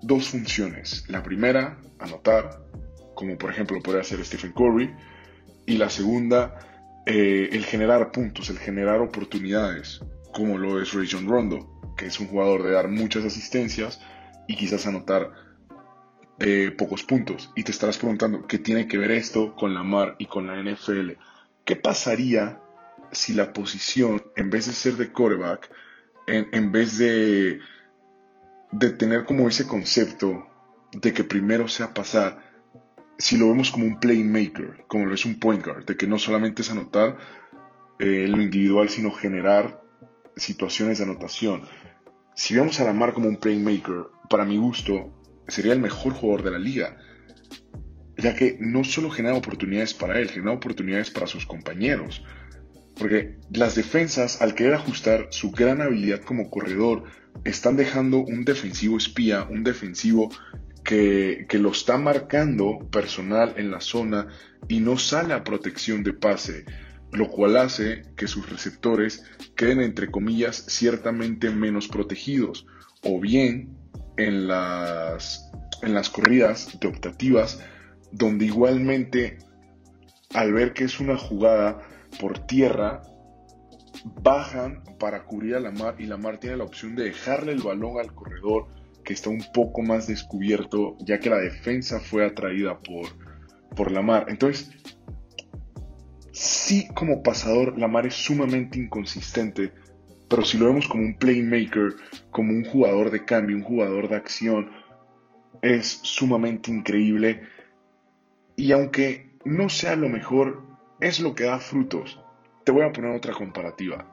dos 0.00 0.28
funciones. 0.28 1.04
La 1.08 1.22
primera, 1.22 1.78
anotar, 1.98 2.62
como 3.18 3.36
por 3.36 3.50
ejemplo 3.50 3.82
puede 3.82 4.00
hacer 4.00 4.24
Stephen 4.24 4.52
Curry. 4.52 4.94
Y 5.66 5.76
la 5.76 5.90
segunda, 5.90 7.02
eh, 7.04 7.48
el 7.50 7.64
generar 7.64 8.12
puntos, 8.12 8.48
el 8.48 8.60
generar 8.60 9.00
oportunidades, 9.00 10.00
como 10.32 10.56
lo 10.56 10.80
es 10.80 10.92
Rajon 10.92 11.26
Rondo, 11.26 11.80
que 11.96 12.06
es 12.06 12.20
un 12.20 12.28
jugador 12.28 12.62
de 12.62 12.70
dar 12.70 12.86
muchas 12.86 13.24
asistencias 13.24 14.00
y 14.46 14.54
quizás 14.54 14.86
anotar 14.86 15.32
eh, 16.38 16.72
pocos 16.78 17.02
puntos. 17.02 17.50
Y 17.56 17.64
te 17.64 17.72
estarás 17.72 17.98
preguntando, 17.98 18.46
¿qué 18.46 18.58
tiene 18.58 18.86
que 18.86 18.98
ver 18.98 19.10
esto 19.10 19.56
con 19.56 19.74
la 19.74 19.82
MAR 19.82 20.14
y 20.20 20.26
con 20.26 20.46
la 20.46 20.62
NFL? 20.62 21.14
¿Qué 21.64 21.74
pasaría 21.74 22.60
si 23.10 23.34
la 23.34 23.52
posición, 23.52 24.22
en 24.36 24.48
vez 24.48 24.66
de 24.66 24.72
ser 24.72 24.94
de 24.94 25.10
quarterback, 25.10 25.68
en 26.26 26.72
vez 26.72 26.98
de 26.98 27.58
de 28.70 28.90
tener 28.90 29.24
como 29.24 29.48
ese 29.48 29.66
concepto 29.66 30.46
de 30.92 31.12
que 31.12 31.24
primero 31.24 31.68
sea 31.68 31.94
pasar, 31.94 32.47
si 33.18 33.36
lo 33.36 33.48
vemos 33.48 33.70
como 33.72 33.84
un 33.84 33.98
playmaker, 33.98 34.84
como 34.86 35.06
lo 35.06 35.14
es 35.14 35.24
un 35.26 35.40
point 35.40 35.64
guard, 35.64 35.84
de 35.84 35.96
que 35.96 36.06
no 36.06 36.18
solamente 36.18 36.62
es 36.62 36.70
anotar 36.70 37.18
eh, 37.98 38.26
lo 38.28 38.40
individual, 38.40 38.88
sino 38.88 39.10
generar 39.10 39.82
situaciones 40.36 40.98
de 40.98 41.04
anotación. 41.04 41.62
Si 42.36 42.54
vemos 42.54 42.78
a 42.78 42.84
Lamar 42.84 43.12
como 43.12 43.28
un 43.28 43.38
playmaker, 43.38 44.06
para 44.30 44.44
mi 44.44 44.56
gusto, 44.56 45.12
sería 45.48 45.72
el 45.72 45.80
mejor 45.80 46.12
jugador 46.12 46.44
de 46.44 46.50
la 46.52 46.58
liga, 46.58 46.96
ya 48.16 48.36
que 48.36 48.56
no 48.60 48.84
solo 48.84 49.10
genera 49.10 49.34
oportunidades 49.34 49.94
para 49.94 50.20
él, 50.20 50.30
genera 50.30 50.52
oportunidades 50.52 51.10
para 51.10 51.26
sus 51.26 51.44
compañeros. 51.44 52.24
Porque 52.96 53.38
las 53.50 53.74
defensas, 53.74 54.42
al 54.42 54.54
querer 54.54 54.74
ajustar 54.74 55.28
su 55.30 55.50
gran 55.50 55.80
habilidad 55.80 56.20
como 56.22 56.50
corredor, 56.50 57.04
están 57.44 57.76
dejando 57.76 58.18
un 58.18 58.44
defensivo 58.44 58.96
espía, 58.96 59.44
un 59.48 59.64
defensivo 59.64 60.30
que, 60.88 61.58
lo 61.60 61.70
está 61.70 61.98
marcando 61.98 62.78
personal 62.90 63.52
en 63.58 63.70
la 63.70 63.82
zona 63.82 64.28
y 64.68 64.80
no 64.80 64.96
sale 64.96 65.34
a 65.34 65.44
protección 65.44 66.02
de 66.02 66.14
pase, 66.14 66.64
lo 67.12 67.28
cual 67.28 67.58
hace 67.58 68.04
que 68.16 68.26
sus 68.26 68.48
receptores 68.48 69.22
queden 69.54 69.80
entre 69.80 70.10
comillas 70.10 70.64
ciertamente 70.66 71.50
menos 71.50 71.88
protegidos 71.88 72.66
o 73.02 73.20
bien 73.20 73.76
en 74.16 74.48
las, 74.48 75.50
en 75.82 75.92
las 75.92 76.08
corridas 76.08 76.78
de 76.80 76.88
optativas 76.88 77.60
donde 78.10 78.46
igualmente 78.46 79.36
al 80.32 80.54
ver 80.54 80.72
que 80.72 80.84
es 80.84 81.00
una 81.00 81.18
jugada 81.18 81.82
por 82.18 82.46
tierra, 82.46 83.02
bajan 84.22 84.82
para 84.98 85.24
cubrir 85.24 85.56
a 85.56 85.60
Lamar 85.60 85.96
y 85.98 86.06
Lamar 86.06 86.38
tiene 86.38 86.56
la 86.56 86.64
opción 86.64 86.94
de 86.96 87.04
dejarle 87.04 87.52
el 87.52 87.62
balón 87.62 87.98
al 87.98 88.14
corredor 88.14 88.68
que 89.08 89.14
está 89.14 89.30
un 89.30 89.42
poco 89.54 89.80
más 89.80 90.06
descubierto 90.06 90.98
ya 90.98 91.18
que 91.18 91.30
la 91.30 91.38
defensa 91.38 91.98
fue 91.98 92.26
atraída 92.26 92.78
por, 92.78 93.06
por 93.74 93.90
Lamar. 93.90 94.26
Entonces, 94.28 94.70
sí 96.30 96.88
como 96.94 97.22
pasador 97.22 97.78
Lamar 97.78 98.06
es 98.06 98.12
sumamente 98.12 98.78
inconsistente, 98.78 99.72
pero 100.28 100.44
si 100.44 100.58
lo 100.58 100.66
vemos 100.66 100.86
como 100.88 101.04
un 101.04 101.16
playmaker, 101.16 101.94
como 102.30 102.52
un 102.52 102.66
jugador 102.66 103.10
de 103.10 103.24
cambio, 103.24 103.56
un 103.56 103.62
jugador 103.62 104.10
de 104.10 104.16
acción, 104.16 104.72
es 105.62 106.00
sumamente 106.02 106.70
increíble. 106.70 107.44
Y 108.56 108.72
aunque 108.72 109.38
no 109.42 109.70
sea 109.70 109.96
lo 109.96 110.10
mejor, 110.10 110.62
es 111.00 111.18
lo 111.18 111.34
que 111.34 111.44
da 111.44 111.60
frutos. 111.60 112.20
Te 112.62 112.72
voy 112.72 112.82
a 112.82 112.92
poner 112.92 113.16
otra 113.16 113.32
comparativa. 113.32 114.04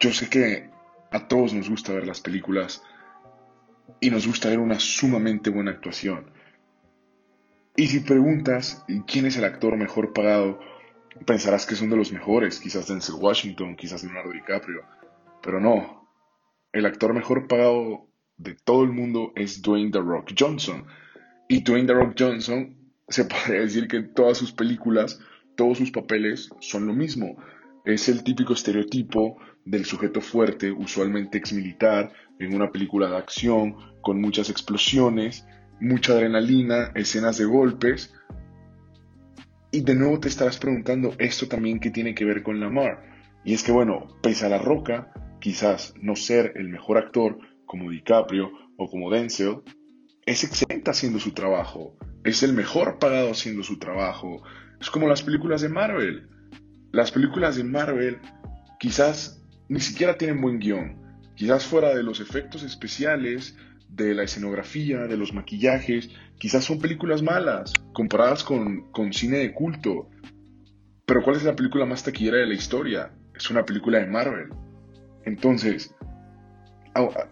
Yo 0.00 0.10
sé 0.10 0.30
que 0.30 0.77
a 1.10 1.28
todos 1.28 1.54
nos 1.54 1.68
gusta 1.68 1.92
ver 1.92 2.06
las 2.06 2.20
películas 2.20 2.82
y 4.00 4.10
nos 4.10 4.26
gusta 4.26 4.48
ver 4.48 4.58
una 4.58 4.78
sumamente 4.78 5.50
buena 5.50 5.70
actuación. 5.70 6.30
Y 7.76 7.86
si 7.86 8.00
preguntas 8.00 8.84
quién 9.06 9.26
es 9.26 9.36
el 9.36 9.44
actor 9.44 9.76
mejor 9.76 10.12
pagado, 10.12 10.58
pensarás 11.24 11.66
que 11.66 11.76
son 11.76 11.90
de 11.90 11.96
los 11.96 12.12
mejores, 12.12 12.60
quizás 12.60 12.88
Denzel 12.88 13.16
Washington, 13.16 13.76
quizás 13.76 14.02
Leonardo 14.02 14.32
DiCaprio, 14.32 14.82
pero 15.42 15.60
no. 15.60 16.08
El 16.72 16.86
actor 16.86 17.14
mejor 17.14 17.46
pagado 17.48 18.08
de 18.36 18.54
todo 18.54 18.84
el 18.84 18.90
mundo 18.90 19.32
es 19.36 19.62
Dwayne 19.62 19.90
The 19.90 20.00
Rock 20.00 20.32
Johnson. 20.38 20.86
Y 21.48 21.62
Dwayne 21.62 21.86
The 21.86 21.94
Rock 21.94 22.14
Johnson 22.18 22.76
se 23.08 23.24
podría 23.26 23.60
decir 23.60 23.88
que 23.88 23.96
en 23.96 24.14
todas 24.14 24.38
sus 24.38 24.52
películas 24.52 25.20
todos 25.56 25.78
sus 25.78 25.90
papeles 25.90 26.50
son 26.60 26.86
lo 26.86 26.94
mismo. 26.94 27.36
Es 27.88 28.10
el 28.10 28.22
típico 28.22 28.52
estereotipo 28.52 29.38
del 29.64 29.86
sujeto 29.86 30.20
fuerte, 30.20 30.70
usualmente 30.70 31.38
exmilitar, 31.38 32.12
en 32.38 32.54
una 32.54 32.70
película 32.70 33.08
de 33.08 33.16
acción, 33.16 33.76
con 34.02 34.20
muchas 34.20 34.50
explosiones, 34.50 35.46
mucha 35.80 36.12
adrenalina, 36.12 36.92
escenas 36.94 37.38
de 37.38 37.46
golpes. 37.46 38.14
Y 39.70 39.80
de 39.80 39.94
nuevo 39.94 40.20
te 40.20 40.28
estarás 40.28 40.58
preguntando 40.58 41.14
esto 41.18 41.48
también 41.48 41.80
qué 41.80 41.90
tiene 41.90 42.14
que 42.14 42.26
ver 42.26 42.42
con 42.42 42.60
Lamar. 42.60 43.30
Y 43.42 43.54
es 43.54 43.62
que 43.62 43.72
bueno, 43.72 44.06
pese 44.22 44.44
a 44.44 44.50
la 44.50 44.58
roca, 44.58 45.10
quizás 45.40 45.94
no 45.98 46.14
ser 46.14 46.52
el 46.56 46.68
mejor 46.68 46.98
actor 46.98 47.38
como 47.64 47.90
DiCaprio 47.90 48.50
o 48.76 48.90
como 48.90 49.10
Denzel, 49.10 49.62
es 50.26 50.44
excelente 50.44 50.90
haciendo 50.90 51.18
su 51.20 51.32
trabajo, 51.32 51.96
es 52.22 52.42
el 52.42 52.52
mejor 52.52 52.98
pagado 52.98 53.30
haciendo 53.30 53.62
su 53.62 53.78
trabajo, 53.78 54.42
es 54.78 54.90
como 54.90 55.08
las 55.08 55.22
películas 55.22 55.62
de 55.62 55.70
Marvel. 55.70 56.28
Las 56.92 57.10
películas 57.10 57.56
de 57.56 57.64
Marvel 57.64 58.18
quizás 58.78 59.42
ni 59.68 59.80
siquiera 59.80 60.16
tienen 60.16 60.40
buen 60.40 60.58
guion. 60.58 60.96
Quizás 61.34 61.64
fuera 61.66 61.94
de 61.94 62.02
los 62.02 62.20
efectos 62.20 62.62
especiales, 62.62 63.56
de 63.88 64.14
la 64.14 64.24
escenografía, 64.24 65.06
de 65.06 65.16
los 65.16 65.32
maquillajes, 65.32 66.10
quizás 66.38 66.64
son 66.64 66.78
películas 66.78 67.22
malas 67.22 67.72
comparadas 67.92 68.44
con, 68.44 68.90
con 68.92 69.12
cine 69.12 69.38
de 69.38 69.52
culto. 69.52 70.08
Pero 71.06 71.22
¿cuál 71.22 71.36
es 71.36 71.44
la 71.44 71.56
película 71.56 71.86
más 71.86 72.02
taquillera 72.02 72.38
de 72.38 72.46
la 72.46 72.54
historia? 72.54 73.12
Es 73.34 73.50
una 73.50 73.64
película 73.64 73.98
de 73.98 74.06
Marvel. 74.06 74.48
Entonces, 75.24 75.94
va 76.96 77.26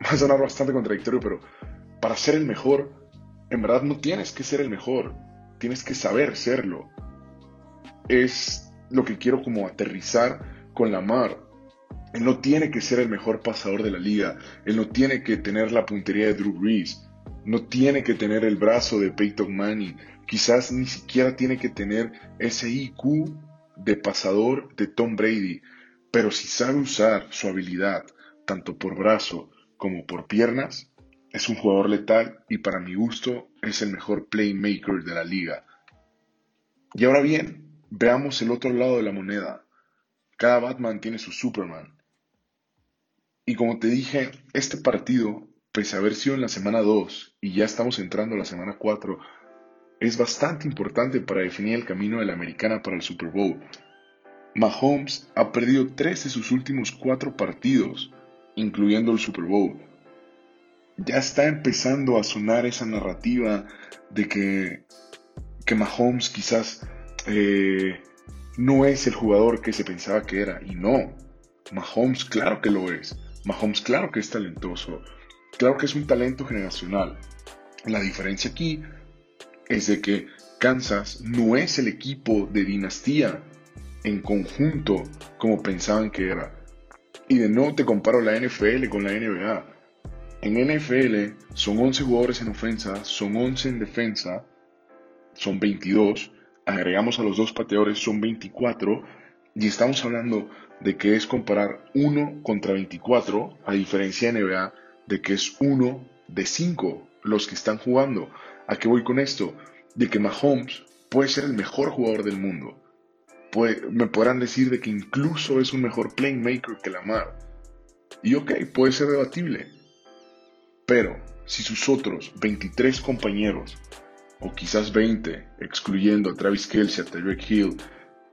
a 0.00 0.16
sonar 0.16 0.40
bastante 0.40 0.72
contradictorio, 0.72 1.20
pero 1.20 1.40
para 2.00 2.16
ser 2.16 2.34
el 2.34 2.44
mejor, 2.44 2.92
en 3.50 3.62
verdad 3.62 3.82
no 3.82 3.98
tienes 3.98 4.32
que 4.32 4.42
ser 4.42 4.60
el 4.60 4.68
mejor 4.68 5.14
tienes 5.58 5.84
que 5.84 5.94
saber 5.94 6.36
serlo. 6.36 6.88
Es 8.08 8.65
lo 8.90 9.04
que 9.04 9.18
quiero 9.18 9.42
como 9.42 9.66
aterrizar 9.66 10.70
con 10.74 10.92
Lamar. 10.92 11.38
Él 12.12 12.24
no 12.24 12.38
tiene 12.38 12.70
que 12.70 12.80
ser 12.80 13.00
el 13.00 13.08
mejor 13.08 13.40
pasador 13.40 13.82
de 13.82 13.90
la 13.90 13.98
liga. 13.98 14.38
Él 14.64 14.76
no 14.76 14.88
tiene 14.88 15.22
que 15.22 15.36
tener 15.36 15.72
la 15.72 15.84
puntería 15.86 16.26
de 16.26 16.34
Drew 16.34 16.52
Brees. 16.52 17.08
No 17.44 17.64
tiene 17.64 18.02
que 18.02 18.14
tener 18.14 18.44
el 18.44 18.56
brazo 18.56 18.98
de 18.98 19.10
Peyton 19.10 19.54
Manning. 19.54 19.96
Quizás 20.26 20.72
ni 20.72 20.86
siquiera 20.86 21.36
tiene 21.36 21.58
que 21.58 21.68
tener 21.68 22.12
ese 22.38 22.68
IQ 22.68 23.32
de 23.76 23.96
pasador 23.96 24.74
de 24.76 24.86
Tom 24.86 25.16
Brady. 25.16 25.60
Pero 26.10 26.30
si 26.30 26.48
sabe 26.48 26.78
usar 26.78 27.26
su 27.30 27.48
habilidad, 27.48 28.04
tanto 28.46 28.78
por 28.78 28.96
brazo 28.96 29.50
como 29.76 30.06
por 30.06 30.26
piernas, 30.26 30.90
es 31.30 31.48
un 31.48 31.56
jugador 31.56 31.90
letal 31.90 32.38
y 32.48 32.58
para 32.58 32.80
mi 32.80 32.94
gusto 32.94 33.48
es 33.60 33.82
el 33.82 33.92
mejor 33.92 34.28
playmaker 34.28 35.04
de 35.04 35.14
la 35.14 35.24
liga. 35.24 35.66
Y 36.94 37.04
ahora 37.04 37.20
bien, 37.20 37.65
veamos 37.90 38.40
el 38.42 38.50
otro 38.50 38.72
lado 38.72 38.96
de 38.96 39.02
la 39.02 39.12
moneda. 39.12 39.64
Cada 40.36 40.60
Batman 40.60 41.00
tiene 41.00 41.18
su 41.18 41.32
Superman. 41.32 41.98
Y 43.44 43.54
como 43.54 43.78
te 43.78 43.88
dije, 43.88 44.30
este 44.52 44.76
partido, 44.76 45.48
pese 45.72 45.96
a 45.96 46.00
haber 46.00 46.14
sido 46.14 46.34
en 46.34 46.42
la 46.42 46.48
semana 46.48 46.80
2 46.80 47.38
y 47.40 47.52
ya 47.52 47.64
estamos 47.64 47.98
entrando 47.98 48.34
a 48.34 48.38
la 48.38 48.44
semana 48.44 48.76
4, 48.78 49.18
es 50.00 50.18
bastante 50.18 50.66
importante 50.66 51.20
para 51.20 51.42
definir 51.42 51.74
el 51.74 51.86
camino 51.86 52.18
de 52.18 52.26
la 52.26 52.32
americana 52.32 52.82
para 52.82 52.96
el 52.96 53.02
Super 53.02 53.30
Bowl. 53.30 53.60
Mahomes 54.54 55.30
ha 55.34 55.52
perdido 55.52 55.86
tres 55.94 56.24
de 56.24 56.30
sus 56.30 56.50
últimos 56.50 56.92
cuatro 56.92 57.36
partidos, 57.36 58.12
incluyendo 58.56 59.12
el 59.12 59.18
Super 59.18 59.44
Bowl 59.44 59.86
ya 60.96 61.18
está 61.18 61.46
empezando 61.46 62.18
a 62.18 62.24
sonar 62.24 62.66
esa 62.66 62.86
narrativa 62.86 63.66
de 64.10 64.28
que, 64.28 64.84
que 65.64 65.74
Mahomes 65.74 66.30
quizás 66.30 66.86
eh, 67.26 68.00
no 68.56 68.84
es 68.84 69.06
el 69.06 69.14
jugador 69.14 69.60
que 69.60 69.72
se 69.72 69.84
pensaba 69.84 70.22
que 70.22 70.40
era. 70.40 70.60
Y 70.64 70.74
no, 70.74 71.14
Mahomes 71.72 72.24
claro 72.24 72.60
que 72.60 72.70
lo 72.70 72.92
es. 72.92 73.16
Mahomes 73.44 73.80
claro 73.80 74.10
que 74.10 74.20
es 74.20 74.30
talentoso. 74.30 75.02
Claro 75.58 75.76
que 75.76 75.86
es 75.86 75.94
un 75.94 76.06
talento 76.06 76.44
generacional. 76.44 77.18
La 77.84 78.00
diferencia 78.00 78.50
aquí 78.50 78.82
es 79.68 79.86
de 79.86 80.00
que 80.00 80.26
Kansas 80.58 81.20
no 81.22 81.56
es 81.56 81.78
el 81.78 81.88
equipo 81.88 82.48
de 82.50 82.64
dinastía 82.64 83.42
en 84.04 84.20
conjunto 84.20 85.02
como 85.38 85.62
pensaban 85.62 86.10
que 86.10 86.30
era. 86.30 86.54
Y 87.28 87.38
de 87.38 87.48
nuevo 87.48 87.74
te 87.74 87.84
comparo 87.84 88.20
la 88.20 88.38
NFL 88.38 88.88
con 88.88 89.04
la 89.04 89.12
NBA. 89.12 89.66
En 90.42 90.76
NFL 90.76 91.36
son 91.54 91.78
11 91.78 92.04
jugadores 92.04 92.40
en 92.40 92.48
ofensa, 92.48 93.04
son 93.04 93.36
11 93.36 93.68
en 93.68 93.78
defensa, 93.80 94.44
son 95.34 95.58
22. 95.58 96.30
Agregamos 96.66 97.20
a 97.20 97.22
los 97.22 97.36
dos 97.36 97.52
pateadores, 97.52 98.00
son 98.00 98.20
24. 98.20 99.04
Y 99.54 99.68
estamos 99.68 100.04
hablando 100.04 100.50
de 100.80 100.96
que 100.96 101.14
es 101.14 101.26
comparar 101.26 101.84
1 101.94 102.42
contra 102.42 102.72
24, 102.72 103.56
a 103.64 103.72
diferencia 103.72 104.32
de 104.32 104.42
NBA, 104.42 104.74
de 105.06 105.22
que 105.22 105.34
es 105.34 105.56
1 105.60 106.04
de 106.26 106.44
5 106.44 107.08
los 107.22 107.46
que 107.46 107.54
están 107.54 107.78
jugando. 107.78 108.28
¿A 108.66 108.76
qué 108.76 108.88
voy 108.88 109.04
con 109.04 109.20
esto? 109.20 109.54
De 109.94 110.10
que 110.10 110.18
Mahomes 110.18 110.82
puede 111.08 111.28
ser 111.28 111.44
el 111.44 111.52
mejor 111.52 111.90
jugador 111.90 112.24
del 112.24 112.36
mundo. 112.36 112.82
me 113.90 114.08
podrán 114.08 114.40
decir 114.40 114.68
de 114.68 114.80
que 114.80 114.90
incluso 114.90 115.60
es 115.60 115.72
un 115.72 115.82
mejor 115.82 116.16
playmaker 116.16 116.78
que 116.82 116.90
Lamar. 116.90 117.38
Y 118.24 118.34
ok, 118.34 118.52
puede 118.74 118.92
ser 118.92 119.06
debatible. 119.06 119.68
Pero 120.84 121.16
si 121.46 121.62
sus 121.62 121.88
otros 121.88 122.32
23 122.40 123.00
compañeros, 123.00 123.78
o 124.40 124.52
quizás 124.52 124.92
20, 124.92 125.48
excluyendo 125.60 126.30
a 126.30 126.34
Travis 126.34 126.66
Kelsey, 126.66 127.04
a 127.04 127.10
Tyreek 127.10 127.50
Hill 127.50 127.76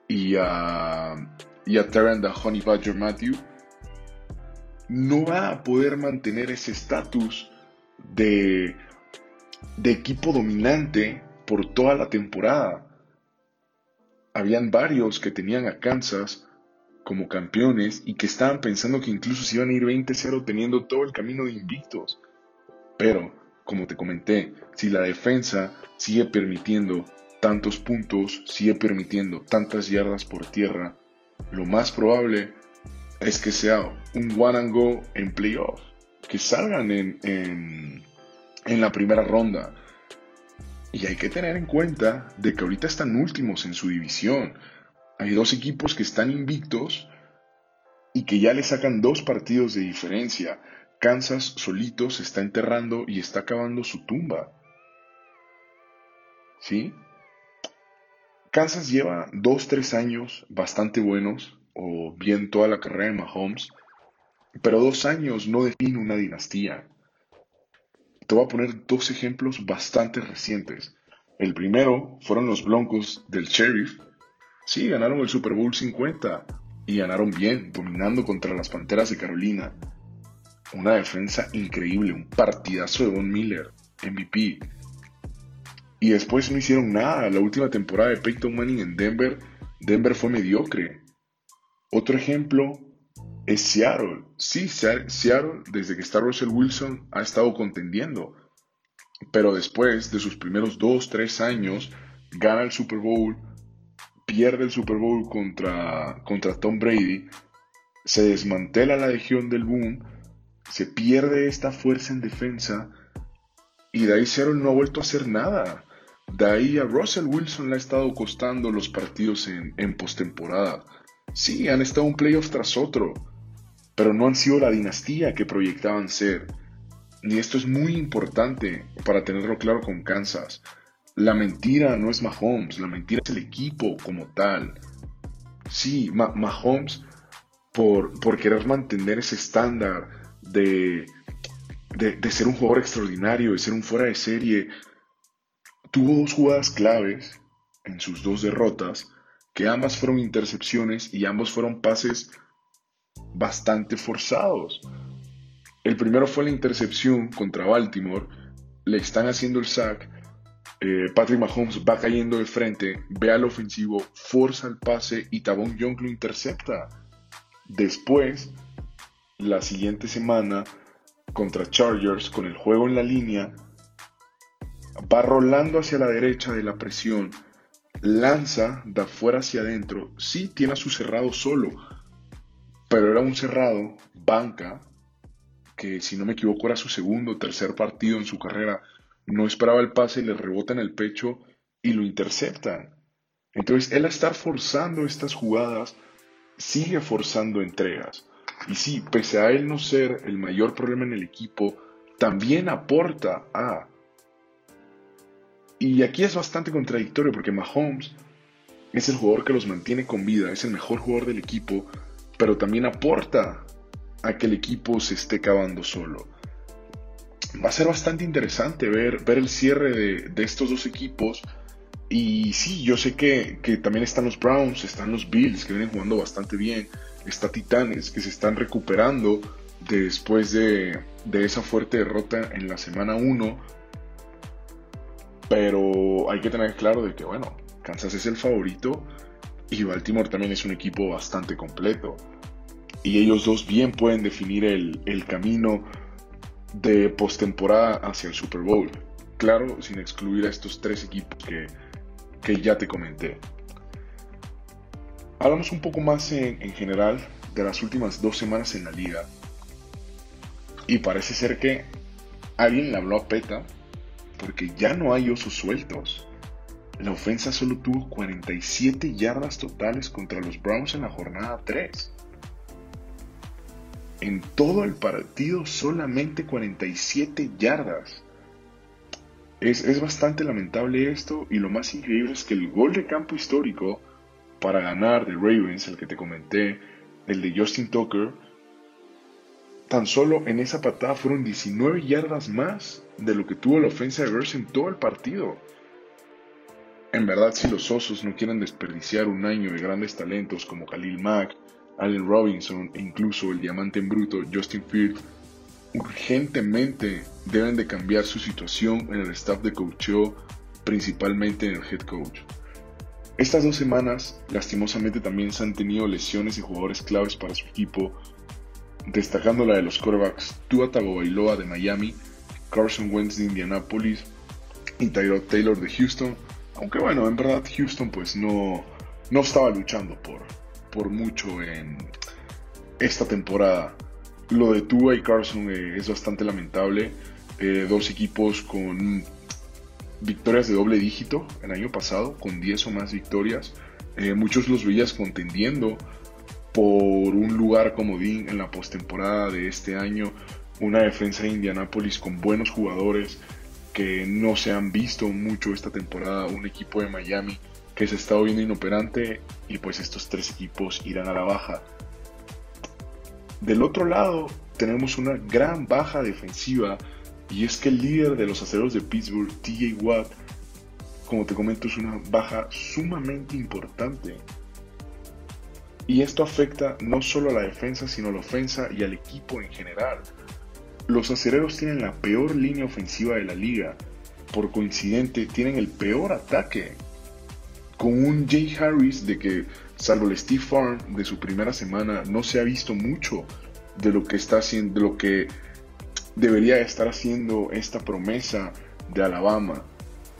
y 0.07 0.35
a, 0.35 1.15
y 1.65 1.77
a 1.77 1.85
Honey 2.43 2.61
Badger 2.61 2.95
Matthew, 2.95 3.35
no 4.89 5.25
va 5.25 5.49
a 5.49 5.63
poder 5.63 5.97
mantener 5.97 6.51
ese 6.51 6.71
estatus 6.71 7.49
de, 8.15 8.75
de 9.77 9.91
equipo 9.91 10.33
dominante 10.33 11.23
por 11.45 11.73
toda 11.73 11.95
la 11.95 12.09
temporada. 12.09 12.85
Habían 14.33 14.71
varios 14.71 15.19
que 15.19 15.31
tenían 15.31 15.67
a 15.67 15.79
Kansas 15.79 16.45
como 17.03 17.27
campeones 17.27 18.01
y 18.05 18.15
que 18.15 18.25
estaban 18.25 18.61
pensando 18.61 18.99
que 18.99 19.11
incluso 19.11 19.43
se 19.43 19.57
iban 19.57 19.69
a 19.69 19.73
ir 19.73 19.83
20-0 19.83 20.45
teniendo 20.45 20.85
todo 20.85 21.03
el 21.03 21.11
camino 21.11 21.45
de 21.45 21.51
invictos. 21.51 22.19
Pero, 22.97 23.33
como 23.63 23.87
te 23.87 23.95
comenté, 23.95 24.53
si 24.75 24.89
la 24.89 25.01
defensa 25.01 25.73
sigue 25.97 26.25
permitiendo 26.25 27.05
tantos 27.41 27.77
puntos, 27.77 28.43
sigue 28.45 28.75
permitiendo 28.75 29.41
tantas 29.41 29.89
yardas 29.89 30.25
por 30.25 30.45
tierra, 30.45 30.95
lo 31.51 31.65
más 31.65 31.91
probable 31.91 32.53
es 33.19 33.39
que 33.39 33.51
sea 33.51 33.81
un 34.15 34.35
one 34.39 34.57
and 34.57 34.71
go 34.71 35.01
en 35.13 35.33
playoff, 35.33 35.81
que 36.27 36.37
salgan 36.37 36.91
en, 36.91 37.19
en, 38.65 38.81
la 38.81 38.91
primera 38.91 39.23
ronda. 39.23 39.73
Y 40.91 41.05
hay 41.05 41.15
que 41.15 41.29
tener 41.29 41.55
en 41.55 41.65
cuenta 41.65 42.27
de 42.37 42.53
que 42.53 42.63
ahorita 42.63 42.87
están 42.87 43.15
últimos 43.15 43.65
en 43.65 43.73
su 43.73 43.89
división. 43.89 44.53
Hay 45.19 45.31
dos 45.31 45.53
equipos 45.53 45.95
que 45.95 46.03
están 46.03 46.31
invictos 46.31 47.07
y 48.13 48.23
que 48.23 48.39
ya 48.39 48.53
le 48.53 48.63
sacan 48.63 49.01
dos 49.01 49.21
partidos 49.21 49.73
de 49.73 49.81
diferencia. 49.81 50.59
Kansas 51.03 51.55
solito 51.57 52.09
se 52.09 52.23
está 52.23 52.39
enterrando 52.39 53.03
y 53.09 53.19
está 53.19 53.43
cavando 53.43 53.83
su 53.83 54.05
tumba. 54.05 54.53
¿Sí? 56.61 56.93
Kansas 58.51 58.89
lleva 58.89 59.27
dos, 59.33 59.67
tres 59.67 59.93
años 59.93 60.45
bastante 60.47 61.01
buenos, 61.01 61.59
o 61.73 62.15
bien 62.15 62.49
toda 62.49 62.69
la 62.69 62.79
carrera 62.79 63.11
de 63.11 63.19
Mahomes, 63.19 63.67
pero 64.61 64.79
dos 64.79 65.05
años 65.05 65.45
no 65.45 65.65
define 65.65 65.97
una 65.97 66.15
dinastía. 66.15 66.87
Te 68.25 68.35
voy 68.35 68.45
a 68.45 68.47
poner 68.47 68.87
dos 68.87 69.11
ejemplos 69.11 69.65
bastante 69.65 70.21
recientes. 70.21 70.95
El 71.37 71.53
primero 71.53 72.17
fueron 72.21 72.45
los 72.45 72.63
Broncos 72.63 73.25
del 73.27 73.47
Sheriff. 73.47 73.99
Sí, 74.65 74.87
ganaron 74.87 75.19
el 75.19 75.27
Super 75.27 75.51
Bowl 75.51 75.73
50 75.73 76.45
y 76.85 76.99
ganaron 76.99 77.29
bien, 77.29 77.73
dominando 77.73 78.23
contra 78.23 78.53
las 78.53 78.69
Panteras 78.69 79.09
de 79.09 79.17
Carolina. 79.17 79.73
Una 80.73 80.93
defensa 80.93 81.49
increíble, 81.53 82.13
un 82.13 82.27
partidazo 82.29 83.03
de 83.03 83.11
Von 83.11 83.31
Miller, 83.31 83.71
MVP. 84.03 84.59
Y 85.99 86.09
después 86.09 86.51
no 86.51 86.57
hicieron 86.57 86.91
nada. 86.91 87.29
La 87.29 87.39
última 87.39 87.69
temporada 87.69 88.09
de 88.09 88.17
Peyton 88.17 88.55
Manning 88.55 88.79
en 88.79 88.95
Denver, 88.95 89.39
Denver 89.79 90.15
fue 90.15 90.29
mediocre. 90.29 91.01
Otro 91.91 92.17
ejemplo 92.17 92.79
es 93.45 93.61
Seattle. 93.61 94.23
Sí, 94.37 94.67
Seattle, 94.67 95.63
desde 95.71 95.95
que 95.95 96.01
está 96.01 96.19
Russell 96.19 96.49
Wilson, 96.49 97.07
ha 97.11 97.21
estado 97.21 97.53
contendiendo. 97.53 98.35
Pero 99.31 99.53
después 99.53 100.11
de 100.11 100.19
sus 100.19 100.35
primeros 100.35 100.77
dos, 100.77 101.09
tres 101.09 101.39
años, 101.39 101.91
gana 102.31 102.63
el 102.63 102.71
Super 102.71 102.99
Bowl, 102.99 103.37
pierde 104.25 104.63
el 104.63 104.71
Super 104.71 104.97
Bowl 104.97 105.29
contra, 105.29 106.23
contra 106.23 106.59
Tom 106.59 106.79
Brady, 106.79 107.27
se 108.05 108.23
desmantela 108.23 108.97
la 108.97 109.07
legión 109.07 109.49
del 109.49 109.63
boom, 109.63 110.03
se 110.69 110.85
pierde 110.85 111.47
esta 111.47 111.71
fuerza 111.71 112.13
en 112.13 112.21
defensa 112.21 112.89
y 113.91 114.05
de 114.05 114.15
ahí 114.15 114.25
no 114.55 114.69
ha 114.69 114.73
vuelto 114.73 114.99
a 114.99 115.03
hacer 115.03 115.27
nada. 115.27 115.85
De 116.31 116.45
ahí 116.45 116.77
a 116.79 116.83
Russell 116.83 117.25
Wilson 117.25 117.69
le 117.69 117.75
ha 117.75 117.77
estado 117.77 118.13
costando 118.13 118.71
los 118.71 118.89
partidos 118.89 119.47
en, 119.47 119.73
en 119.77 119.95
postemporada. 119.95 120.83
Sí, 121.33 121.69
han 121.69 121.81
estado 121.81 122.05
un 122.05 122.15
playoff 122.15 122.49
tras 122.49 122.75
otro, 122.75 123.13
pero 123.95 124.13
no 124.13 124.25
han 124.25 124.35
sido 124.35 124.59
la 124.59 124.71
dinastía 124.71 125.35
que 125.35 125.45
proyectaban 125.45 126.09
ser. 126.09 126.47
Y 127.21 127.37
esto 127.37 127.57
es 127.57 127.67
muy 127.67 127.95
importante 127.95 128.85
para 129.05 129.23
tenerlo 129.23 129.57
claro 129.57 129.81
con 129.81 130.03
Kansas. 130.03 130.63
La 131.15 131.35
mentira 131.35 131.95
no 131.95 132.09
es 132.09 132.23
Mahomes, 132.23 132.79
la 132.79 132.87
mentira 132.87 133.21
es 133.23 133.29
el 133.29 133.37
equipo 133.37 133.95
como 134.03 134.25
tal. 134.33 134.73
Sí, 135.69 136.11
Mahomes, 136.11 137.03
por, 137.71 138.19
por 138.19 138.37
querer 138.37 138.65
mantener 138.65 139.19
ese 139.19 139.35
estándar 139.35 140.22
de, 140.53 141.05
de, 141.97 142.31
ser 142.31 142.47
un 142.47 142.53
jugador 142.53 142.79
extraordinario, 142.79 143.51
de 143.51 143.59
ser 143.59 143.73
un 143.73 143.83
fuera 143.83 144.05
de 144.05 144.15
serie, 144.15 144.69
tuvo 145.91 146.21
dos 146.21 146.33
jugadas 146.33 146.69
claves 146.69 147.39
en 147.83 147.99
sus 147.99 148.23
dos 148.23 148.41
derrotas, 148.41 149.11
que 149.53 149.67
ambas 149.67 149.97
fueron 149.97 150.19
intercepciones 150.19 151.13
y 151.13 151.25
ambos 151.25 151.51
fueron 151.51 151.81
pases 151.81 152.31
bastante 153.35 153.97
forzados. 153.97 154.81
El 155.83 155.97
primero 155.97 156.27
fue 156.27 156.45
la 156.45 156.49
intercepción 156.49 157.29
contra 157.29 157.65
Baltimore, 157.65 158.27
le 158.85 158.97
están 158.97 159.27
haciendo 159.27 159.59
el 159.59 159.65
sack, 159.65 160.09
eh, 160.79 161.07
Patrick 161.15 161.39
Mahomes 161.39 161.79
va 161.87 161.97
cayendo 161.97 162.37
de 162.37 162.45
frente, 162.45 163.05
ve 163.09 163.31
al 163.31 163.45
ofensivo, 163.45 164.03
forza 164.13 164.67
el 164.67 164.77
pase 164.77 165.27
y 165.31 165.41
Tabón 165.41 165.77
Young 165.77 166.01
lo 166.01 166.09
intercepta. 166.09 166.89
Después, 167.69 168.51
la 169.43 169.61
siguiente 169.61 170.07
semana, 170.07 170.63
contra 171.33 171.69
Chargers, 171.69 172.29
con 172.29 172.45
el 172.45 172.55
juego 172.55 172.87
en 172.87 172.95
la 172.95 173.03
línea, 173.03 173.53
va 175.11 175.21
rolando 175.21 175.79
hacia 175.79 175.97
la 175.97 176.07
derecha 176.07 176.53
de 176.53 176.63
la 176.63 176.77
presión, 176.77 177.31
lanza 178.01 178.81
de 178.85 179.01
afuera 179.01 179.39
hacia 179.39 179.61
adentro, 179.61 180.11
sí 180.17 180.47
tiene 180.47 180.73
a 180.73 180.77
su 180.77 180.89
cerrado 180.89 181.31
solo, 181.33 181.69
pero 182.89 183.11
era 183.11 183.21
un 183.21 183.35
cerrado, 183.35 183.95
banca, 184.13 184.81
que 185.75 186.01
si 186.01 186.17
no 186.17 186.25
me 186.25 186.33
equivoco 186.33 186.67
era 186.67 186.75
su 186.75 186.89
segundo 186.89 187.31
o 187.31 187.37
tercer 187.37 187.75
partido 187.75 188.17
en 188.17 188.25
su 188.25 188.37
carrera, 188.37 188.81
no 189.25 189.47
esperaba 189.47 189.81
el 189.81 189.91
pase, 189.93 190.21
le 190.21 190.33
rebota 190.33 190.73
en 190.73 190.79
el 190.79 190.93
pecho 190.93 191.39
y 191.81 191.93
lo 191.93 192.03
interceptan. 192.03 192.95
Entonces 193.53 193.91
él 193.91 194.05
a 194.05 194.09
estar 194.09 194.33
forzando 194.33 195.05
estas 195.05 195.33
jugadas, 195.33 195.95
sigue 196.57 196.99
forzando 197.01 197.61
entregas. 197.61 198.27
Y 198.67 198.75
sí, 198.75 199.03
pese 199.11 199.39
a 199.39 199.51
él 199.51 199.67
no 199.67 199.77
ser 199.77 200.23
el 200.25 200.37
mayor 200.37 200.73
problema 200.73 201.03
en 201.03 201.13
el 201.13 201.23
equipo, 201.23 201.75
también 202.17 202.69
aporta 202.69 203.45
a... 203.53 203.87
Y 205.79 206.03
aquí 206.03 206.23
es 206.23 206.35
bastante 206.35 206.71
contradictorio 206.71 207.31
porque 207.31 207.51
Mahomes 207.51 208.13
es 208.93 209.09
el 209.09 209.15
jugador 209.15 209.43
que 209.43 209.53
los 209.53 209.67
mantiene 209.67 210.05
con 210.05 210.25
vida, 210.25 210.51
es 210.51 210.63
el 210.63 210.71
mejor 210.71 210.99
jugador 210.99 211.27
del 211.27 211.39
equipo, 211.39 211.85
pero 212.37 212.57
también 212.57 212.85
aporta 212.85 213.65
a 214.21 214.37
que 214.37 214.45
el 214.45 214.53
equipo 214.53 214.99
se 214.99 215.15
esté 215.15 215.41
cavando 215.41 215.83
solo. 215.83 216.27
Va 217.63 217.69
a 217.69 217.71
ser 217.71 217.87
bastante 217.87 218.23
interesante 218.23 218.87
ver, 218.87 219.23
ver 219.23 219.37
el 219.37 219.49
cierre 219.49 219.91
de, 220.29 220.43
estos 220.43 220.69
dos 220.69 220.85
equipos. 220.85 221.41
Y 222.09 222.53
sí, 222.53 222.83
yo 222.83 222.95
sé 222.95 223.15
que, 223.15 223.59
que, 223.61 223.77
también 223.77 224.03
están 224.03 224.25
los 224.25 224.39
Browns, 224.39 224.83
están 224.83 225.11
los 225.11 225.29
Bills, 225.29 225.65
que 225.65 225.73
vienen 225.73 225.89
jugando 225.89 226.17
bastante 226.17 226.55
bien. 226.55 226.87
Está 227.25 227.51
Titanes, 227.51 228.11
que 228.11 228.21
se 228.21 228.29
están 228.29 228.55
recuperando 228.55 229.39
después 229.89 230.51
de, 230.51 230.99
de 231.25 231.45
esa 231.45 231.61
fuerte 231.61 231.97
derrota 231.97 232.49
en 232.53 232.67
la 232.67 232.77
semana 232.77 233.15
1. 233.15 233.59
Pero 235.49 236.31
hay 236.31 236.41
que 236.41 236.49
tener 236.49 236.75
claro 236.75 237.03
de 237.03 237.15
que, 237.15 237.23
bueno, 237.25 237.55
Kansas 237.83 238.13
es 238.13 238.25
el 238.25 238.37
favorito 238.37 239.03
y 239.69 239.83
Baltimore 239.83 240.29
también 240.29 240.51
es 240.51 240.65
un 240.65 240.71
equipo 240.71 241.09
bastante 241.09 241.55
completo. 241.55 242.15
Y 243.03 243.19
ellos 243.19 243.45
dos 243.45 243.67
bien 243.67 243.91
pueden 243.91 244.23
definir 244.23 244.63
el, 244.63 245.25
camino 245.27 245.83
de 246.73 247.09
postemporada 247.09 247.95
hacia 247.97 248.29
el 248.29 248.33
Super 248.33 248.61
Bowl. 248.61 248.89
Claro, 249.37 249.81
sin 249.81 249.99
excluir 249.99 250.45
a 250.45 250.49
estos 250.49 250.79
tres 250.79 251.03
equipos 251.03 251.43
que, 251.43 251.67
que 252.41 252.61
ya 252.61 252.77
te 252.77 252.87
comenté. 252.87 253.39
Hablamos 255.43 255.73
un 255.73 255.81
poco 255.81 255.99
más 255.99 256.31
en, 256.31 256.61
en 256.61 256.71
general 256.71 257.19
de 257.53 257.65
las 257.65 257.83
últimas 257.83 258.21
dos 258.21 258.37
semanas 258.37 258.75
en 258.75 258.85
la 258.85 258.91
liga. 258.91 259.25
Y 260.87 260.99
parece 260.99 261.33
ser 261.33 261.59
que 261.59 261.83
alguien 262.55 262.93
le 262.93 262.97
habló 262.97 263.17
a 263.17 263.27
Peta 263.27 263.61
porque 264.37 264.71
ya 264.77 264.93
no 264.93 265.13
hay 265.13 265.29
osos 265.29 265.53
sueltos. 265.53 266.25
La 266.97 267.11
ofensa 267.11 267.51
solo 267.51 267.77
tuvo 267.79 268.07
47 268.07 269.15
yardas 269.15 269.57
totales 269.57 270.09
contra 270.09 270.39
los 270.39 270.61
Browns 270.61 270.95
en 270.95 271.01
la 271.01 271.09
jornada 271.09 271.59
3. 271.65 272.13
En 274.21 274.39
todo 274.55 274.85
el 274.85 274.93
partido 274.93 275.65
solamente 275.65 276.45
47 276.45 277.51
yardas. 277.59 278.23
Es, 279.59 279.99
bastante 279.99 280.45
lamentable 280.45 281.11
esto 281.11 281.47
y 281.49 281.59
lo 281.59 281.69
más 281.69 281.93
increíble 281.93 282.31
es 282.31 282.45
que 282.45 282.53
el 282.53 282.71
gol 282.71 282.93
de 282.93 283.05
campo 283.05 283.35
histórico 283.35 283.99
para 284.63 284.79
ganar 284.79 285.25
de 285.25 285.33
Ravens, 285.33 285.89
el 285.89 285.97
que 285.97 286.07
te 286.07 286.15
comenté, 286.15 286.79
el 287.27 287.41
de 287.41 287.53
Justin 287.53 287.89
Tucker, 287.89 288.29
tan 289.89 290.07
solo 290.07 290.47
en 290.47 290.61
esa 290.61 290.79
patada 290.79 291.15
fueron 291.15 291.43
19 291.43 292.07
yardas 292.07 292.47
más 292.47 293.03
de 293.17 293.35
lo 293.35 293.45
que 293.45 293.55
tuvo 293.55 293.81
la 293.81 293.87
ofensa 293.87 294.23
de 294.23 294.31
Bears 294.31 294.55
en 294.55 294.65
todo 294.65 294.87
el 294.87 294.95
partido. 294.95 295.57
En 297.11 297.25
verdad, 297.25 297.51
si 297.53 297.67
los 297.67 297.91
Osos 297.91 298.23
no 298.23 298.37
quieren 298.37 298.61
desperdiciar 298.61 299.27
un 299.27 299.45
año 299.45 299.69
de 299.69 299.79
grandes 299.79 300.15
talentos 300.15 300.65
como 300.65 300.85
Khalil 300.85 301.19
Mack, 301.19 301.57
Allen 301.97 302.25
Robinson 302.25 302.89
e 302.93 303.01
incluso 303.01 303.51
el 303.51 303.59
diamante 303.59 303.99
en 303.99 304.07
bruto 304.07 304.43
Justin 304.51 304.83
Field, 304.87 305.19
urgentemente 305.93 307.25
deben 307.47 307.75
de 307.75 307.85
cambiar 307.85 308.23
su 308.23 308.39
situación 308.39 309.09
en 309.09 309.19
el 309.19 309.31
staff 309.31 309.61
de 309.61 309.73
coaching, 309.73 310.31
principalmente 310.85 311.65
en 311.65 311.75
el 311.75 311.83
head 311.83 312.01
coach. 312.07 312.39
Estas 313.37 313.63
dos 313.63 313.75
semanas, 313.75 314.39
lastimosamente, 314.49 315.19
también 315.19 315.51
se 315.51 315.63
han 315.63 315.73
tenido 315.73 316.07
lesiones 316.07 316.55
de 316.55 316.61
jugadores 316.61 317.01
claves 317.01 317.35
para 317.35 317.55
su 317.55 317.65
equipo, 317.65 318.13
destacando 319.07 319.65
la 319.65 319.75
de 319.75 319.81
los 319.81 319.97
quarterbacks 319.97 320.55
Tua 320.67 320.91
Tagovailoa 320.91 321.55
de 321.55 321.65
Miami, 321.65 322.13
Carson 322.69 323.13
Wentz 323.13 323.37
de 323.37 323.45
Indianapolis 323.45 324.23
y 324.99 325.07
Tyrod 325.07 325.41
Taylor 325.41 325.79
de 325.79 325.89
Houston, 325.89 326.35
aunque 326.75 326.99
bueno, 326.99 327.27
en 327.27 327.35
verdad 327.35 327.63
Houston 327.75 328.09
pues 328.09 328.35
no, 328.35 328.83
no 329.31 329.39
estaba 329.41 329.69
luchando 329.71 330.15
por, 330.21 330.41
por 330.91 331.09
mucho 331.09 331.61
en 331.61 331.97
esta 332.99 333.25
temporada. 333.25 333.95
Lo 334.49 334.73
de 334.73 334.81
Tua 334.81 335.15
y 335.15 335.21
Carson 335.21 335.69
eh, 335.71 335.97
es 335.97 336.07
bastante 336.07 336.43
lamentable. 336.43 337.11
Eh, 337.59 337.85
dos 337.87 338.09
equipos 338.09 338.61
con 338.61 339.23
victorias 340.23 340.67
de 340.67 340.75
doble 340.75 340.97
dígito 340.97 341.45
el 341.61 341.71
año 341.71 341.91
pasado, 341.91 342.37
con 342.37 342.61
10 342.61 342.87
o 342.87 342.91
más 342.91 343.13
victorias. 343.13 343.73
Eh, 344.15 344.33
muchos 344.33 344.67
los 344.69 344.85
veías 344.85 345.13
contendiendo 345.13 345.97
por 346.73 346.83
un 346.83 347.57
lugar 347.57 347.93
comodín 347.93 348.49
en 348.49 348.57
la 348.57 348.71
postemporada 348.71 349.49
de 349.49 349.67
este 349.67 349.95
año. 349.95 350.31
Una 350.79 350.99
defensa 350.99 351.43
de 351.43 351.49
Indianapolis 351.49 352.17
con 352.17 352.41
buenos 352.41 352.69
jugadores 352.69 353.37
que 353.93 354.25
no 354.25 354.55
se 354.55 354.71
han 354.71 354.91
visto 354.91 355.27
mucho 355.27 355.73
esta 355.73 355.91
temporada. 355.91 356.47
Un 356.47 356.65
equipo 356.65 357.01
de 357.01 357.09
Miami 357.09 357.59
que 357.93 358.07
se 358.07 358.15
está 358.15 358.39
viendo 358.41 358.61
inoperante 358.61 359.41
y 359.67 359.77
pues 359.77 359.99
estos 359.99 360.29
tres 360.29 360.51
equipos 360.51 361.01
irán 361.05 361.27
a 361.27 361.33
la 361.33 361.41
baja. 361.41 361.83
Del 363.61 363.83
otro 363.83 364.05
lado 364.05 364.47
tenemos 364.77 365.17
una 365.17 365.33
gran 365.33 365.87
baja 365.87 366.23
defensiva 366.23 366.97
y 367.49 367.65
es 367.65 367.77
que 367.77 367.89
el 367.89 368.01
líder 368.01 368.35
de 368.35 368.47
los 368.47 368.61
aceros 368.61 368.93
de 368.93 369.01
Pittsburgh, 369.01 369.51
TJ 369.61 370.01
Watt, 370.01 370.31
como 371.27 371.45
te 371.45 371.53
comento, 371.53 371.87
es 371.87 371.97
una 371.97 372.21
baja 372.29 372.67
sumamente 372.69 373.55
importante. 373.55 374.37
Y 376.05 376.21
esto 376.21 376.43
afecta 376.43 376.97
no 377.01 377.21
solo 377.21 377.49
a 377.49 377.53
la 377.53 377.61
defensa, 377.61 378.07
sino 378.07 378.29
a 378.29 378.31
la 378.33 378.39
ofensa 378.39 378.89
y 378.91 379.03
al 379.03 379.13
equipo 379.13 379.61
en 379.61 379.69
general. 379.69 380.19
Los 381.07 381.31
acereros 381.31 381.77
tienen 381.77 382.01
la 382.01 382.13
peor 382.13 382.55
línea 382.55 382.85
ofensiva 382.85 383.35
de 383.35 383.45
la 383.45 383.55
liga. 383.55 383.95
Por 384.53 384.71
coincidente, 384.71 385.45
tienen 385.45 385.77
el 385.77 385.87
peor 385.87 386.33
ataque. 386.33 386.93
Con 387.97 388.25
un 388.25 388.47
Jay 388.47 388.75
Harris 388.75 389.25
de 389.25 389.39
que, 389.39 389.65
salvo 389.95 390.29
el 390.29 390.37
Steve 390.37 390.61
Farm 390.61 391.15
de 391.15 391.23
su 391.23 391.39
primera 391.39 391.71
semana, 391.71 392.23
no 392.27 392.43
se 392.43 392.59
ha 392.59 392.63
visto 392.63 392.93
mucho 392.93 393.45
de 393.97 394.11
lo 394.11 394.23
que 394.23 394.35
está 394.35 394.57
haciendo, 394.57 394.95
de 394.95 395.01
lo 395.01 395.17
que 395.17 395.47
debería 396.35 396.79
estar 396.79 397.07
haciendo 397.07 397.69
esta 397.71 397.99
promesa 397.99 398.73
de 399.13 399.23
Alabama, 399.23 399.83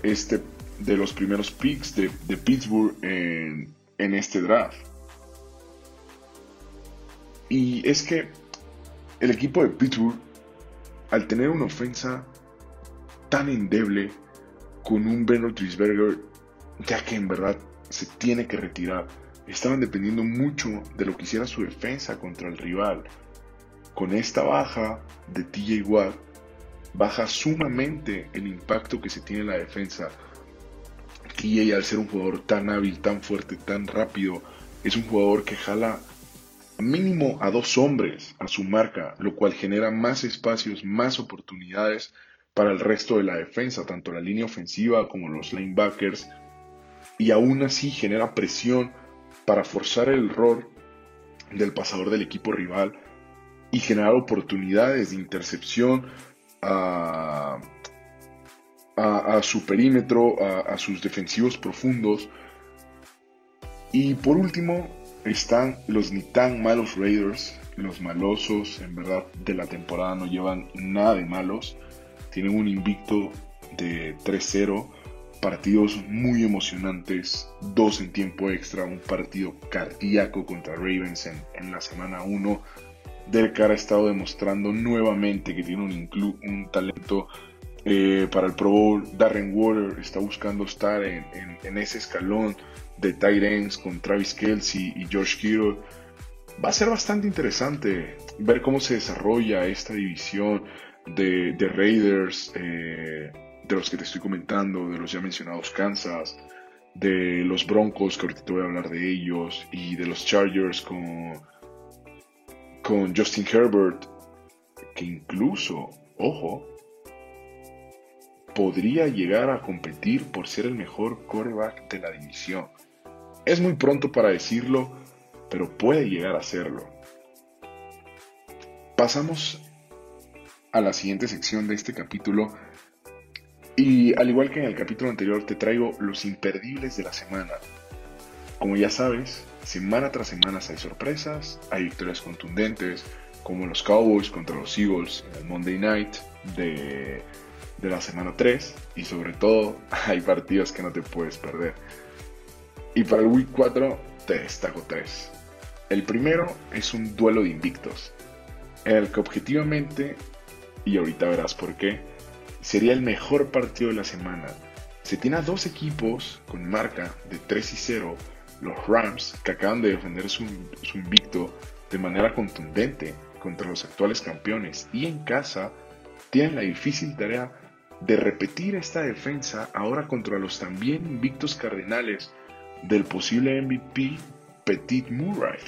este 0.02 0.42
de 0.80 0.98
los 0.98 1.14
primeros 1.14 1.52
picks 1.52 1.96
de, 1.96 2.10
Pittsburgh 2.38 2.96
en, 3.04 3.74
en 3.98 4.14
este 4.14 4.42
draft. 4.42 4.78
Y 7.50 7.88
es 7.88 8.04
que 8.04 8.28
el 9.20 9.32
equipo 9.32 9.64
de 9.64 9.70
Pittsburgh, 9.70 10.16
al 11.12 11.28
tener 11.28 11.50
una 11.50 11.66
ofensa 11.66 12.26
tan 13.30 13.50
endeble, 13.50 14.12
con 14.84 15.08
un 15.08 15.26
Ben 15.26 15.42
Roethlisberger, 15.42 16.18
ya 16.86 17.04
que 17.04 17.16
en 17.16 17.28
verdad 17.28 17.58
se 17.90 18.06
tiene 18.06 18.48
que 18.48 18.58
retirar, 18.58 19.08
estaban 19.48 19.80
dependiendo 19.80 20.24
mucho 20.24 20.84
de 20.98 21.06
lo 21.06 21.16
que 21.16 21.24
hiciera 21.24 21.48
su 21.48 21.64
defensa 21.64 22.20
contra 22.20 22.48
el 22.48 22.58
rival. 22.58 23.04
Con 23.94 24.14
esta 24.14 24.44
baja 24.44 25.00
de 25.28 25.44
TJ 25.44 25.84
Watt, 25.84 26.16
baja 26.94 27.28
sumamente 27.28 28.30
el 28.34 28.48
impacto 28.48 29.02
que 29.02 29.10
se 29.10 29.22
tiene 29.22 29.42
en 29.42 29.48
la 29.48 29.58
defensa. 29.58 30.10
TJ 31.38 31.74
al 31.74 31.84
ser 31.84 32.00
un 32.00 32.08
jugador 32.08 32.40
tan 32.40 32.70
hábil, 32.70 33.00
tan 33.00 33.22
fuerte, 33.22 33.56
tan 33.56 33.88
rápido, 33.88 34.42
es 34.84 34.96
un 34.96 35.04
jugador 35.04 35.44
que 35.44 35.56
jala 35.56 36.00
mínimo 36.80 37.38
a 37.42 37.52
dos 37.52 37.78
hombres 37.78 38.36
a 38.40 38.48
su 38.48 38.64
marca, 38.64 39.16
lo 39.20 39.36
cual 39.36 39.54
genera 39.54 39.92
más 39.92 40.24
espacios, 40.24 40.84
más 40.84 41.20
oportunidades 41.20 42.14
para 42.54 42.72
el 42.72 42.80
resto 42.80 43.18
de 43.18 43.24
la 43.24 43.36
defensa, 43.36 43.86
tanto 43.86 44.12
la 44.12 44.22
línea 44.22 44.46
ofensiva 44.46 45.08
como 45.08 45.30
los 45.30 45.54
linebackers, 45.54 46.30
y 47.18 47.32
aún 47.32 47.64
así 47.64 47.92
genera 47.92 48.36
presión 48.36 48.92
para 49.46 49.64
forzar 49.64 50.10
el 50.10 50.30
error 50.30 50.70
del 51.52 51.74
pasador 51.74 52.10
del 52.10 52.22
equipo 52.22 52.52
rival 52.52 52.94
y 53.74 53.80
generar 53.80 54.14
oportunidades 54.14 55.10
de 55.10 55.16
intercepción 55.16 56.06
a, 56.62 57.60
su 59.42 59.66
perímetro, 59.66 60.36
a, 60.40 60.78
sus 60.78 61.02
defensivos 61.02 61.58
profundos. 61.58 62.30
Y 63.92 64.14
por 64.14 64.38
último 64.38 64.88
están 65.26 65.80
los 65.88 66.12
ni 66.12 66.22
tan 66.22 66.62
malos 66.62 66.96
Raiders, 66.96 67.60
los 67.76 68.00
malosos 68.00 68.80
en 68.80 68.94
verdad 68.96 69.26
de 69.44 69.56
la 69.56 69.66
temporada 69.66 70.14
no 70.14 70.28
llevan 70.28 70.70
nada 70.76 71.16
de 71.16 71.26
malos, 71.26 71.76
tienen 72.32 72.56
un 72.56 72.68
invicto 72.68 73.32
de 73.76 74.16
3-0 74.18 74.88
partidos 75.42 75.98
muy 76.08 76.44
emocionantes, 76.44 77.50
dos 77.60 78.00
en 78.02 78.14
tiempo 78.14 78.52
extra, 78.52 78.86
un 78.86 79.00
partido 79.00 79.60
cardíaco 79.72 80.46
contra 80.46 80.76
Ravens 80.76 81.28
en, 81.56 81.72
la 81.72 81.82
semana 81.82 82.22
1, 82.22 82.62
Derek 83.28 83.54
Carr 83.54 83.72
ha 83.72 83.76
estado 83.76 84.08
demostrando 84.08 84.72
nuevamente 84.72 85.56
que 85.56 85.64
tiene 85.64 85.84
un, 85.84 86.40
un 86.44 86.72
talento 86.72 87.28
eh, 87.86 88.28
para 88.32 88.48
el 88.48 88.54
Pro 88.54 88.70
Bowl. 88.70 89.04
Darren 89.18 89.52
Water 89.54 90.00
está 90.00 90.20
buscando 90.20 90.64
estar 90.64 91.04
en, 91.04 91.78
ese 91.78 91.98
escalón 91.98 92.56
de 92.98 93.14
tight 93.14 93.44
ends 93.44 93.78
con 93.78 94.00
Travis 94.00 94.34
Kelsey 94.34 94.94
y 94.96 95.06
George 95.08 95.38
Kittle. 95.38 95.78
Va 96.64 96.70
a 96.70 96.74
ser 96.74 96.90
bastante 96.90 97.28
interesante 97.28 98.16
ver 98.40 98.62
cómo 98.62 98.80
se 98.80 98.96
desarrolla 98.96 99.66
esta 99.66 99.94
división 99.94 100.64
de, 101.08 101.56
Raiders, 101.76 102.54
eh, 102.56 103.32
de 103.68 103.76
los 103.76 103.90
que 103.90 103.98
te 103.98 104.04
estoy 104.04 104.22
comentando, 104.22 104.90
de 104.90 105.00
los 105.00 105.12
ya 105.12 105.20
mencionados 105.20 105.72
Kansas, 105.72 106.38
de 106.94 107.44
los 107.44 107.66
Broncos, 107.66 108.18
que 108.18 108.28
ahorita 108.28 108.46
te 108.46 108.54
voy 108.54 108.62
a 108.62 108.66
hablar 108.66 108.90
de 108.90 109.12
ellos, 109.12 109.68
y 109.72 109.96
de 109.96 110.06
los 110.06 110.26
Chargers 110.26 110.82
con 110.82 111.34
con 112.84 113.16
Justin 113.16 113.46
Herbert, 113.52 114.06
que 114.94 115.06
incluso, 115.06 115.90
ojo, 116.18 116.68
podría 118.54 119.08
llegar 119.08 119.50
a 119.50 119.62
competir 119.62 120.26
por 120.26 120.48
ser 120.48 120.66
el 120.66 120.76
mejor 120.76 121.26
quarterback 121.26 121.90
de 121.90 122.00
la 122.00 122.12
división. 122.12 122.68
Es 123.46 123.60
muy 123.60 123.74
pronto 123.74 124.12
para 124.12 124.30
decirlo, 124.30 124.92
pero 125.50 125.78
puede 125.78 126.10
llegar 126.10 126.36
a 126.36 126.44
serlo. 126.44 126.90
Pasamos 128.96 129.62
a 130.72 130.82
la 130.82 130.94
siguiente 130.94 131.28
sección 131.28 131.68
de 131.68 131.76
este 131.76 131.94
capítulo 131.94 132.54
y 133.76 134.14
al 134.20 134.30
igual 134.30 134.52
que 134.52 134.60
en 134.60 134.66
el 134.66 134.76
capítulo 134.76 135.10
anterior 135.10 135.46
te 135.46 135.56
traigo 135.56 135.92
los 136.00 136.26
imperdibles 136.26 136.98
de 136.98 137.04
la 137.04 137.14
semana. 137.14 137.54
Como 138.60 138.76
ya 138.76 138.90
sabes, 138.90 139.44
semana 139.64 140.12
tras 140.12 140.28
semana 140.28 140.60
hay 140.70 140.78
sorpresas, 140.78 141.60
hay 141.72 141.84
victorias 141.84 142.22
contundentes, 142.22 143.04
como 143.44 143.66
los 143.66 143.84
Cowboys 143.84 144.30
contra 144.30 144.56
los 144.56 144.78
Eagles 144.78 145.24
en 145.32 145.38
el 145.40 145.46
Monday 145.46 145.78
Night 145.78 146.16
de, 146.56 147.22
de 147.78 147.90
la 147.90 148.02
semana 148.02 148.34
3, 148.36 148.76
y 148.96 149.06
sobre 149.06 149.34
todo 149.34 149.78
hay 150.08 150.22
partidos 150.22 150.72
que 150.72 150.84
no 150.84 150.92
te 150.92 151.02
puedes 151.02 151.38
perder. 151.38 151.74
Y 152.96 153.04
para 153.04 153.22
el 153.22 153.28
Week 153.28 153.48
4 153.52 154.00
te 154.28 154.40
destaco 154.40 154.84
3. 154.88 155.32
El 155.90 156.04
primero 156.04 156.56
es 156.72 156.94
un 156.94 157.16
duelo 157.16 157.44
de 157.44 157.50
invictos, 157.50 158.14
en 158.86 158.98
el 158.98 159.12
que 159.12 159.20
objetivamente, 159.20 160.16
y 160.86 160.98
ahorita 160.98 161.28
verás 161.28 161.54
por 161.54 161.76
qué, 161.76 162.02
sería 162.62 162.94
el 162.94 163.02
mejor 163.02 163.48
partido 163.48 163.90
de 163.90 163.98
la 163.98 164.04
semana. 164.04 164.48
Se 165.04 165.18
tiene 165.18 165.38
a 165.38 165.42
dos 165.42 165.66
equipos 165.66 166.42
con 166.48 166.70
marca 166.70 167.14
de 167.30 167.38
3 167.38 167.74
y 167.74 167.76
0 167.76 168.18
los 168.64 168.88
Rams, 168.88 169.36
que 169.44 169.52
acaban 169.52 169.82
de 169.82 169.92
defender 169.92 170.30
su, 170.30 170.46
invicto 170.94 171.54
de 171.92 171.98
manera 171.98 172.34
contundente 172.34 173.14
contra 173.40 173.68
los 173.68 173.84
actuales 173.86 174.22
campeones 174.22 174.90
y 174.94 175.06
en 175.06 175.20
casa, 175.20 175.72
tienen 176.30 176.56
la 176.56 176.62
difícil 176.62 177.16
tarea 177.16 177.52
de 178.02 178.16
repetir 178.16 178.76
esta 178.76 179.02
defensa 179.02 179.70
ahora 179.74 180.08
contra 180.08 180.40
los 180.40 180.60
también 180.60 181.06
invictos 181.06 181.56
Cardenales 181.56 182.32
del 182.84 183.04
posible 183.04 183.62
MVP 183.62 184.18
Petit 184.64 185.10
Murray. 185.10 185.60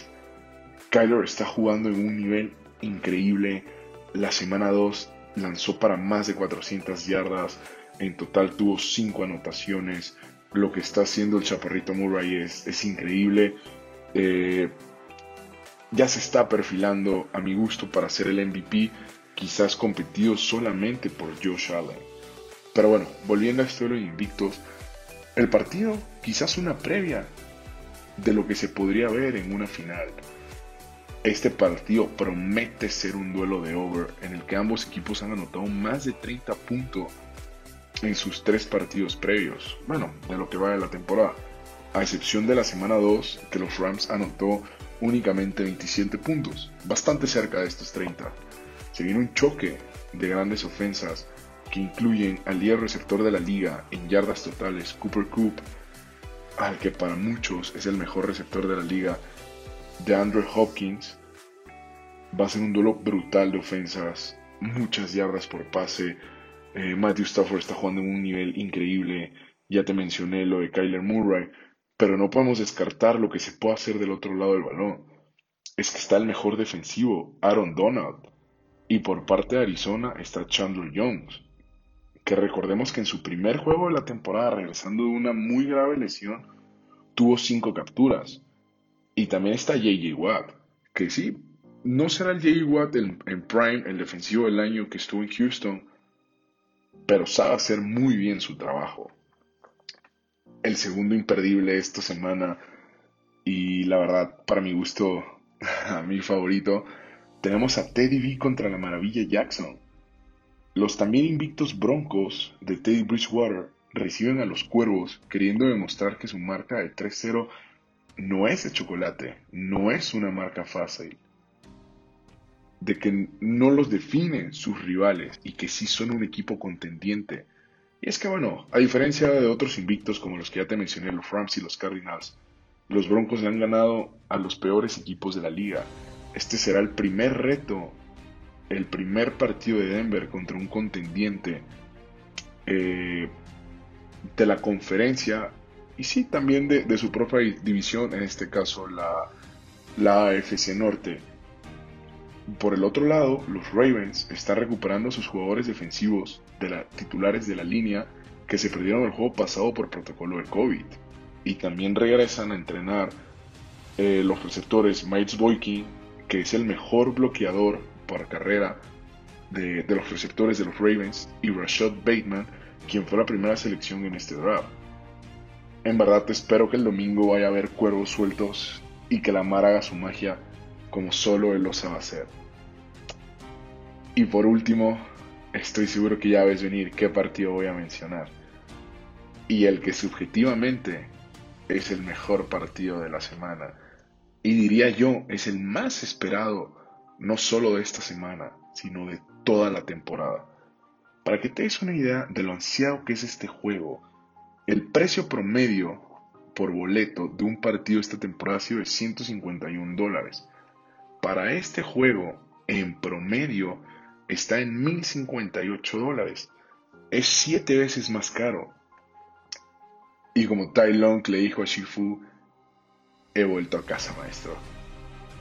Kyler 0.90 1.24
está 1.24 1.46
jugando 1.46 1.90
en 1.90 1.96
un 1.96 2.18
nivel 2.18 2.54
increíble. 2.82 3.64
La 4.14 4.32
semana 4.32 4.72
2 4.72 5.10
lanzó 5.36 5.80
para 5.80 5.98
más 5.98 6.28
de 6.28 6.36
400 6.36 7.06
yardas. 7.06 7.60
En 8.00 8.16
total 8.18 8.52
tuvo 8.52 8.78
5 8.78 9.24
anotaciones 9.24 10.18
lo 10.58 10.72
que 10.72 10.80
está 10.80 11.02
haciendo 11.02 11.38
el 11.38 11.44
Chaparrito 11.44 11.94
Murray 11.94 12.36
es, 12.36 12.86
increíble. 12.86 13.56
Eh, 14.14 14.70
ya 15.92 16.08
se 16.08 16.20
está 16.20 16.50
perfilando 16.50 17.28
a 17.34 17.40
mi 17.40 17.54
gusto 17.54 17.90
para 17.90 18.10
ser 18.10 18.28
el 18.28 18.46
MVP, 18.46 18.92
quizás 19.36 19.76
competido 19.76 20.38
solamente 20.38 21.10
por 21.10 21.30
Josh 21.44 21.72
Allen. 21.72 21.98
Pero 22.74 22.90
bueno, 22.90 23.06
volviendo 23.26 23.64
a 23.64 23.66
esto 23.66 23.86
de 23.86 23.92
los 23.92 24.00
invictos, 24.00 24.60
el 25.36 25.50
partido 25.50 25.98
quizás 26.22 26.58
una 26.58 26.78
previa 26.78 27.26
de 28.18 28.34
lo 28.34 28.48
que 28.48 28.56
se 28.56 28.70
podría 28.70 29.08
ver 29.10 29.36
en 29.36 29.54
una 29.54 29.68
final. 29.68 30.08
Este 31.24 31.50
partido 31.50 32.08
promete 32.08 32.90
ser 32.90 33.16
un 33.16 33.34
duelo 33.34 33.62
de 33.62 33.74
over 33.76 34.08
en 34.22 34.34
el 34.34 34.44
que 34.44 34.56
ambos 34.56 34.86
equipos 34.86 35.24
han 35.24 35.32
anotado 35.32 35.66
más 35.66 36.06
de 36.06 36.14
30 36.14 36.54
puntos 36.54 37.12
en 38.08 38.16
sus 38.16 38.44
tres 38.44 38.66
partidos 38.66 39.16
previos, 39.16 39.78
bueno, 39.88 40.12
de 40.30 40.38
lo 40.38 40.50
que 40.50 40.58
va 40.58 40.72
de 40.72 40.80
la 40.80 40.90
temporada, 40.90 41.34
a 41.94 42.02
excepción 42.02 42.48
de 42.48 42.56
la 42.56 42.64
semana 42.64 42.96
2 42.96 43.42
que 43.52 43.60
los 43.60 43.78
Rams 43.78 44.10
anotó 44.10 44.64
únicamente 45.02 45.64
27 45.64 46.18
puntos, 46.18 46.72
bastante 46.86 47.28
cerca 47.28 47.60
de 47.60 47.68
estos 47.68 47.92
30. 47.92 48.32
Se 48.92 49.04
viene 49.04 49.20
un 49.20 49.34
choque 49.34 49.78
de 50.14 50.30
grandes 50.30 50.64
ofensas 50.64 51.28
que 51.72 51.82
incluyen 51.82 52.40
al 52.46 52.60
líder 52.60 52.80
receptor 52.82 53.24
de 53.24 53.32
la 53.32 53.40
liga 53.40 53.86
en 53.92 54.08
yardas 54.08 54.44
totales, 54.44 54.94
Cooper 54.94 55.28
Coop, 55.28 55.54
al 56.58 56.78
que 56.78 56.92
para 56.92 57.16
muchos 57.16 57.74
es 57.76 57.86
el 57.86 57.98
mejor 57.98 58.28
receptor 58.28 58.68
de 58.68 58.78
la 58.78 58.84
liga, 58.84 59.18
de 60.06 60.16
Andrew 60.16 60.46
Hopkins. 60.54 61.18
Va 62.40 62.46
a 62.46 62.50
ser 62.50 62.62
un 62.62 62.74
duelo 62.74 62.96
brutal 62.96 63.52
de 63.52 63.60
ofensas, 63.60 64.38
muchas 64.62 65.14
yardas 65.14 65.48
por 65.48 65.66
pase, 65.66 66.18
eh, 66.76 66.96
Matthew 66.96 67.26
Stafford 67.26 67.60
está 67.60 67.74
jugando 67.74 68.02
en 68.02 68.14
un 68.14 68.24
nivel 68.24 68.58
increíble. 68.58 69.34
Ya 69.70 69.84
te 69.84 69.94
mencioné 69.94 70.46
lo 70.46 70.60
de 70.60 70.72
Kyler 70.72 71.02
Murray. 71.02 71.50
Pero 71.98 72.18
no 72.18 72.30
podemos 72.30 72.60
descartar 72.60 73.20
lo 73.20 73.30
que 73.30 73.40
se 73.40 73.54
puede 73.54 73.76
hacer 73.76 73.98
del 73.98 74.12
otro 74.12 74.36
lado 74.36 74.54
del 74.54 74.64
balón. 74.64 75.06
Es 75.78 75.92
que 75.92 75.98
está 75.98 76.18
el 76.18 76.26
mejor 76.26 76.58
defensivo, 76.58 77.38
Aaron 77.42 77.76
Donald. 77.76 78.18
Y 78.88 79.00
por 79.00 79.26
parte 79.26 79.56
de 79.56 79.64
Arizona 79.64 80.14
está 80.20 80.46
Chandler 80.46 80.92
Jones. 80.94 81.42
Que 82.26 82.36
recordemos 82.36 82.92
que 82.92 83.00
en 83.00 83.06
su 83.06 83.24
primer 83.24 83.58
juego 83.58 83.88
de 83.88 83.94
la 83.94 84.06
temporada, 84.06 84.52
regresando 84.52 85.04
de 85.04 85.10
una 85.10 85.32
muy 85.32 85.66
grave 85.66 85.96
lesión, 85.98 86.46
tuvo 87.16 87.38
cinco 87.38 87.74
capturas. 87.74 88.44
Y 89.16 89.28
también 89.28 89.56
está 89.56 89.78
JJ 89.78 90.14
Watt, 90.16 90.52
que 90.94 91.10
sí, 91.10 91.38
no 91.86 92.10
será 92.10 92.32
el 92.32 92.42
JJ 92.42 92.64
Watt 92.64 92.96
en, 92.98 93.18
Prime, 93.48 93.84
el 93.86 93.98
defensivo 93.98 94.46
del 94.46 94.60
año 94.60 94.90
que 94.90 94.98
estuvo 94.98 95.24
en 95.24 95.30
Houston, 95.30 95.95
pero 97.06 97.26
sabe 97.26 97.56
hacer 97.56 97.82
muy 97.82 98.16
bien 98.18 98.42
su 98.42 98.58
trabajo. 98.58 99.12
El 100.64 100.76
segundo 100.76 101.16
imperdible 101.16 101.78
esta 101.78 102.02
semana, 102.02 102.58
y 103.44 103.84
la 103.84 103.98
verdad, 103.98 104.44
para 104.46 104.62
mi 104.62 104.74
gusto, 104.74 105.24
a 105.88 106.02
mi 106.02 106.22
favorito, 106.22 106.86
tenemos 107.42 107.78
a 107.78 107.94
Teddy 107.94 108.20
B 108.20 108.38
contra 108.38 108.70
la 108.70 108.78
Maravilla 108.78 109.24
Jackson. 109.24 109.78
Los 110.74 110.98
también 110.98 111.26
invictos 111.26 111.78
Broncos 111.78 112.56
de 112.60 112.78
Teddy 112.78 113.04
Bridgewater 113.04 113.70
reciben 113.94 114.42
a 114.42 114.46
los 114.46 114.64
Cuervos 114.64 115.22
queriendo 115.30 115.66
demostrar 115.68 116.18
que 116.18 116.28
su 116.28 116.38
marca 116.38 116.80
de 116.80 116.94
3-0 116.94 117.48
no 118.18 118.48
es 118.48 118.64
de 118.64 118.72
chocolate, 118.72 119.38
no 119.52 119.92
es 119.92 120.14
una 120.14 120.32
marca 120.32 120.66
fácil, 120.66 121.18
de 122.86 123.00
que 123.00 123.30
no 123.40 123.72
los 123.72 123.90
definen 123.90 124.54
sus 124.54 124.80
rivales 124.84 125.40
y 125.44 125.54
que 125.54 125.68
sí 125.68 125.88
son 125.88 126.12
un 126.12 126.24
equipo 126.24 126.60
contendiente. 126.60 127.46
Y 128.00 128.10
es 128.10 128.20
que 128.20 128.28
bueno, 128.28 128.68
a 128.72 128.78
diferencia 128.78 129.30
de 129.32 129.48
otros 129.48 129.80
invictos 129.80 130.20
como 130.20 130.38
los 130.38 130.52
que 130.52 130.60
ya 130.60 130.68
te 130.68 130.78
mencioné, 130.78 131.12
los 131.12 131.32
Rams 131.32 131.58
y 131.58 131.62
los 131.62 131.78
Cardinals, 131.78 132.38
los 132.88 133.10
Broncos 133.10 133.42
le 133.42 133.48
han 133.48 133.60
ganado 133.60 134.16
a 134.30 134.38
los 134.38 134.56
peores 134.56 135.00
equipos 135.00 135.34
de 135.34 135.42
la 135.42 135.50
liga. 135.50 135.84
Este 136.36 136.58
será 136.58 136.80
el 136.80 136.90
primer 136.90 137.34
reto, 137.34 137.92
el 138.70 138.86
primer 138.86 139.34
partido 139.34 139.80
de 139.80 139.88
Denver 139.88 140.30
contra 140.30 140.56
un 140.56 140.68
contendiente 140.68 141.64
eh, 142.68 143.28
de 144.38 144.46
la 144.46 144.58
conferencia 144.58 145.50
y 145.98 146.04
sí, 146.04 146.26
también 146.26 146.68
de, 146.68 146.98
su 147.00 147.12
propia 147.12 147.40
división, 147.64 148.14
en 148.14 148.22
este 148.22 148.48
caso 148.48 148.88
la, 148.88 149.30
la 149.98 150.28
AFC 150.28 150.76
Norte. 150.76 151.20
Por 152.60 152.76
el 152.76 152.84
otro 152.84 153.06
lado, 153.08 153.44
los 153.48 153.72
Ravens 153.74 154.30
están 154.30 154.58
recuperando 154.58 155.10
a 155.10 155.12
sus 155.12 155.28
jugadores 155.28 155.66
defensivos 155.66 156.42
de 156.60 156.70
la, 156.70 156.84
titulares 156.84 157.48
de 157.48 157.56
la 157.56 157.64
línea 157.64 158.06
que 158.48 158.60
se 158.60 158.70
perdieron 158.70 159.04
el 159.04 159.12
juego 159.12 159.34
pasado 159.34 159.74
por 159.74 159.90
protocolo 159.90 160.38
de 160.38 160.44
COVID. 160.44 160.86
Y 161.44 161.56
también 161.56 161.96
regresan 161.96 162.52
a 162.52 162.56
entrenar 162.56 163.10
eh, 163.98 164.22
los 164.24 164.44
receptores 164.44 165.08
Miles 165.08 165.38
Boykin, 165.38 165.86
que 166.28 166.42
es 166.42 166.54
el 166.54 166.66
mejor 166.66 167.16
bloqueador 167.16 167.80
por 168.06 168.28
carrera 168.28 168.78
de, 169.50 169.82
de 169.82 169.96
los 169.96 170.10
receptores 170.12 170.60
de 170.60 170.66
los 170.66 170.78
Ravens, 170.78 171.28
y 171.42 171.50
Rashad 171.50 171.94
Bateman, 172.06 172.46
quien 172.88 173.08
fue 173.08 173.18
la 173.18 173.26
primera 173.26 173.58
selección 173.58 174.06
en 174.06 174.14
este 174.14 174.36
draft. 174.36 174.68
En 175.84 175.98
verdad 175.98 176.30
espero 176.30 176.70
que 176.70 176.78
el 176.78 176.84
domingo 176.84 177.30
vaya 177.30 177.46
a 177.46 177.50
haber 177.50 177.70
cuervos 177.70 178.10
sueltos 178.10 178.84
y 179.10 179.22
que 179.22 179.32
la 179.32 179.44
mar 179.44 179.66
haga 179.66 179.82
su 179.82 179.96
magia 179.96 180.38
como 180.96 181.12
solo 181.12 181.54
él 181.54 181.62
lo 181.62 181.74
sabe 181.74 181.98
hacer. 181.98 182.26
Y 184.16 184.24
por 184.24 184.46
último, 184.46 184.98
estoy 185.52 185.88
seguro 185.88 186.20
que 186.20 186.30
ya 186.30 186.46
ves 186.46 186.64
venir 186.64 186.92
qué 186.92 187.10
partido 187.10 187.52
voy 187.52 187.66
a 187.66 187.74
mencionar. 187.74 188.30
Y 189.50 189.66
el 189.66 189.82
que 189.82 189.92
subjetivamente 189.92 191.10
es 191.68 191.92
el 191.92 192.02
mejor 192.02 192.46
partido 192.46 193.02
de 193.02 193.10
la 193.10 193.20
semana. 193.20 193.74
Y 194.42 194.54
diría 194.54 194.88
yo, 194.88 195.26
es 195.28 195.48
el 195.48 195.60
más 195.60 196.02
esperado, 196.02 196.78
no 197.20 197.36
solo 197.36 197.76
de 197.76 197.82
esta 197.82 198.00
semana, 198.00 198.54
sino 198.74 199.08
de 199.08 199.20
toda 199.44 199.70
la 199.72 199.82
temporada. 199.82 200.46
Para 201.26 201.42
que 201.42 201.50
te 201.50 201.64
des 201.64 201.82
una 201.82 201.94
idea 201.94 202.26
de 202.30 202.42
lo 202.42 202.54
ansiado 202.54 203.04
que 203.04 203.12
es 203.12 203.24
este 203.26 203.48
juego, 203.48 204.02
el 204.66 204.88
precio 204.94 205.28
promedio 205.28 206.02
por 206.56 206.72
boleto 206.72 207.28
de 207.28 207.44
un 207.44 207.60
partido 207.60 208.00
esta 208.00 208.18
temporada 208.18 208.60
ha 208.60 208.62
sido 208.62 208.80
de 208.80 208.86
151 208.86 209.98
dólares. 209.98 210.48
Para 211.26 211.54
este 211.54 211.82
juego, 211.82 212.40
en 212.68 213.02
promedio, 213.02 213.80
está 214.28 214.60
en 214.60 214.84
1058 214.84 215.98
dólares. 215.98 216.52
Es 217.10 217.26
7 217.26 217.80
veces 217.80 218.12
más 218.12 218.30
caro. 218.30 218.72
Y 220.36 220.46
como 220.46 220.72
Tai 220.72 220.94
Long 220.94 221.28
le 221.28 221.40
dijo 221.40 221.64
a 221.64 221.66
Shifu, 221.66 222.22
he 223.34 223.44
vuelto 223.44 223.80
a 223.80 223.86
casa, 223.88 224.16
maestro. 224.20 224.56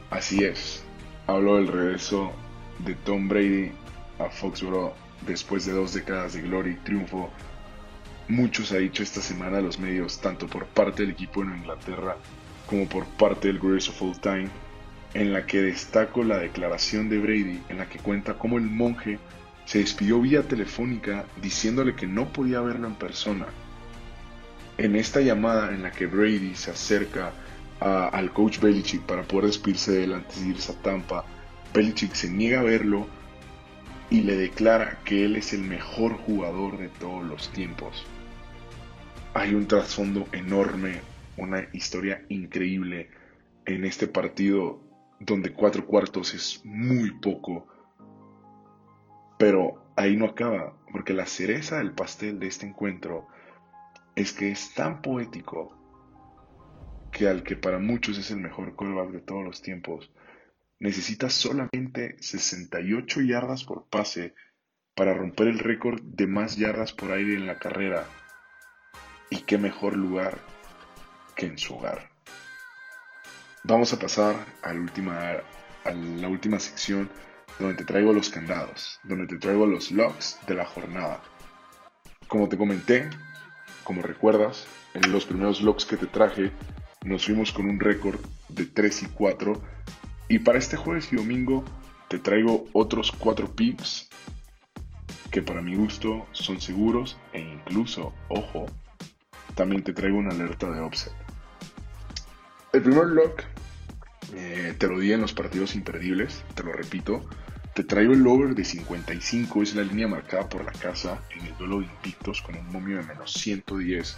Así 0.09 0.42
es, 0.42 0.83
habló 1.27 1.57
del 1.57 1.68
regreso 1.68 2.33
de 2.79 2.94
Tom 2.94 3.29
Brady 3.29 3.70
a 4.18 4.31
Foxborough 4.31 4.94
después 5.27 5.66
de 5.66 5.73
dos 5.73 5.92
décadas 5.92 6.33
de 6.33 6.40
gloria 6.40 6.73
y 6.73 6.77
triunfo, 6.77 7.29
muchos 8.29 8.73
ha 8.73 8.79
dicho 8.79 9.03
esta 9.03 9.20
semana 9.20 9.59
a 9.59 9.61
los 9.61 9.79
medios, 9.79 10.18
tanto 10.18 10.47
por 10.47 10.64
parte 10.64 11.03
del 11.03 11.12
equipo 11.12 11.42
en 11.42 11.59
Inglaterra 11.59 12.16
como 12.66 12.88
por 12.88 13.05
parte 13.05 13.49
del 13.49 13.59
Greatest 13.59 13.90
of 13.90 14.01
All 14.01 14.18
Time, 14.18 14.49
en 15.14 15.33
la 15.33 15.46
que 15.46 15.62
destaco 15.62 16.24
la 16.24 16.38
declaración 16.38 17.09
de 17.09 17.18
Brady, 17.18 17.62
en 17.68 17.79
la 17.79 17.88
que 17.88 17.98
cuenta 17.98 18.35
cómo 18.35 18.59
el 18.59 18.64
monje 18.64 19.18
se 19.64 19.79
despidió 19.79 20.20
vía 20.20 20.42
telefónica 20.42 21.24
diciéndole 21.40 21.94
que 21.94 22.07
no 22.07 22.33
podía 22.33 22.61
verlo 22.61 22.88
en 22.88 22.96
persona. 22.96 23.46
En 24.77 24.96
esta 24.96 25.20
llamada 25.20 25.72
en 25.72 25.83
la 25.83 25.92
que 25.92 26.07
Brady 26.07 26.55
se 26.57 26.72
acerca 26.72 27.33
al 27.81 28.33
coach 28.33 28.59
Belichick 28.61 29.03
para 29.03 29.22
poder 29.22 29.46
despedirse 29.46 29.92
de 29.92 30.14
antes 30.14 30.42
de 30.42 30.48
irse 30.50 30.74
Tampa, 30.83 31.24
Belichick 31.72 32.14
se 32.14 32.31
niega 32.31 32.61
a 32.61 32.64
verlo 32.64 33.07
y 34.11 34.22
le 34.22 34.37
declara 34.37 34.98
que 35.05 35.24
él 35.24 35.37
es 35.37 35.53
el 35.53 35.62
mejor 35.62 36.14
jugador 36.14 36.79
de 36.79 36.88
todos 36.88 37.24
los 37.24 37.50
tiempos. 37.50 38.05
Hay 39.33 39.55
un 39.55 39.66
trasfondo 39.66 40.29
enorme, 40.33 41.00
una 41.37 41.66
historia 41.72 42.22
increíble 42.29 43.09
en 43.66 43.85
este 43.85 44.07
partido 44.07 44.81
donde 45.25 45.53
cuatro 45.53 45.87
cuartos 45.87 46.35
es 46.35 46.61
muy 46.65 47.11
poco. 47.13 47.67
Pero 49.39 49.93
ahí 49.97 50.17
no 50.17 50.27
acaba, 50.27 50.77
porque 50.93 51.13
la 51.13 51.27
cereza 51.27 51.79
del 51.79 51.93
pastel 51.93 52.39
de 52.39 52.47
este 52.47 52.67
encuentro 52.67 53.27
es 54.15 54.33
que 54.33 54.51
es 54.51 54.75
tan 54.75 55.03
poético 55.03 55.77
que 57.11 57.29
al 57.29 57.43
que 57.43 57.57
para 57.57 57.79
muchos 57.79 58.19
es 58.19 58.31
el 58.31 58.39
mejor 58.39 58.77
callback 58.77 59.11
de 59.11 59.21
todos 59.21 59.45
los 59.45 59.63
tiempos, 59.63 60.11
necesita 60.81 61.31
solamente 61.31 62.17
68 62.21 63.21
yardas 63.23 63.65
por 63.65 63.89
pase 63.89 64.35
para 64.95 65.15
romper 65.15 65.49
el 65.49 65.59
récord 65.59 66.01
de 66.03 66.27
más 66.27 66.57
yardas 66.57 66.93
por 66.93 67.13
aire 67.13 67.35
en 67.35 67.47
la 67.47 67.59
carrera. 67.59 68.07
Y 69.31 69.39
qué 69.43 69.59
mejor 69.59 69.97
lugar 69.97 70.39
que 71.35 71.47
en 71.47 71.59
su 71.59 71.75
hogar. 71.75 72.13
Vamos 73.66 73.94
a 73.94 73.98
pasar 73.98 74.37
a 74.61 74.74
la 74.74 76.29
última, 76.29 76.61
sección 76.61 77.09
donde 77.59 77.77
te 77.77 77.85
traigo 77.85 78.12
los 78.12 78.29
candados, 78.29 79.00
donde 79.05 79.27
te 79.27 79.38
traigo 79.38 79.64
los 79.64 79.90
logs 79.90 80.38
de 80.46 80.55
la 80.55 80.66
jornada. 80.66 81.22
Como 82.29 82.50
te 82.50 82.59
comenté, 82.59 83.09
como 83.83 84.03
recuerdas, 84.03 84.66
en 84.92 85.11
los 85.11 85.24
primeros 85.24 85.62
logs 85.62 85.87
que 85.87 85.96
te 85.96 86.07
traje, 86.07 86.53
nos 87.05 87.24
fuimos 87.24 87.53
con 87.53 87.66
un 87.66 87.81
récord 87.81 88.20
de 88.50 88.66
3 88.66 89.05
y 89.05 89.07
4 89.07 89.55
y 90.29 90.40
para 90.40 90.59
este 90.59 90.77
jueves 90.77 91.11
y 91.11 91.16
domingo 91.16 91.64
te 92.09 92.18
traigo 92.18 92.66
otros 92.74 93.12
cuatro 93.12 93.50
picks 93.57 94.11
que 95.31 95.40
para 95.40 95.62
mi 95.62 95.74
gusto 95.74 96.27
son 96.33 96.61
seguros 96.61 97.18
e 97.33 97.40
incluso, 97.40 98.12
ojo, 98.29 98.66
también 99.55 99.83
te 99.83 99.94
traigo 99.94 100.18
una 100.18 100.33
alerta 100.33 100.70
de 100.70 100.81
offset. 100.81 101.24
El 102.75 102.83
primer 102.83 103.07
lock 103.07 103.45
eh, 104.35 104.75
te 104.77 104.89
lo 104.89 104.99
di 104.99 105.13
en 105.13 105.21
los 105.21 105.33
partidos 105.33 105.77
imperdibles, 105.77 106.43
te 106.57 106.65
lo 106.65 106.73
repito. 106.73 107.25
Te 107.73 107.85
traigo 107.85 108.15
el 108.15 108.27
over 108.27 108.57
de 108.57 108.65
55, 108.65 109.63
es 109.63 109.77
la 109.77 109.85
línea 109.85 110.09
marcada 110.09 110.49
por 110.49 110.65
la 110.65 110.73
casa 110.73 111.23
en 111.31 111.47
el 111.47 111.57
duelo 111.57 111.79
de 111.79 111.87
invictos 111.87 112.43
con 112.43 112.57
un 112.57 112.67
momio 112.73 112.97
de 112.97 113.05
menos 113.05 113.33
110. 113.33 114.17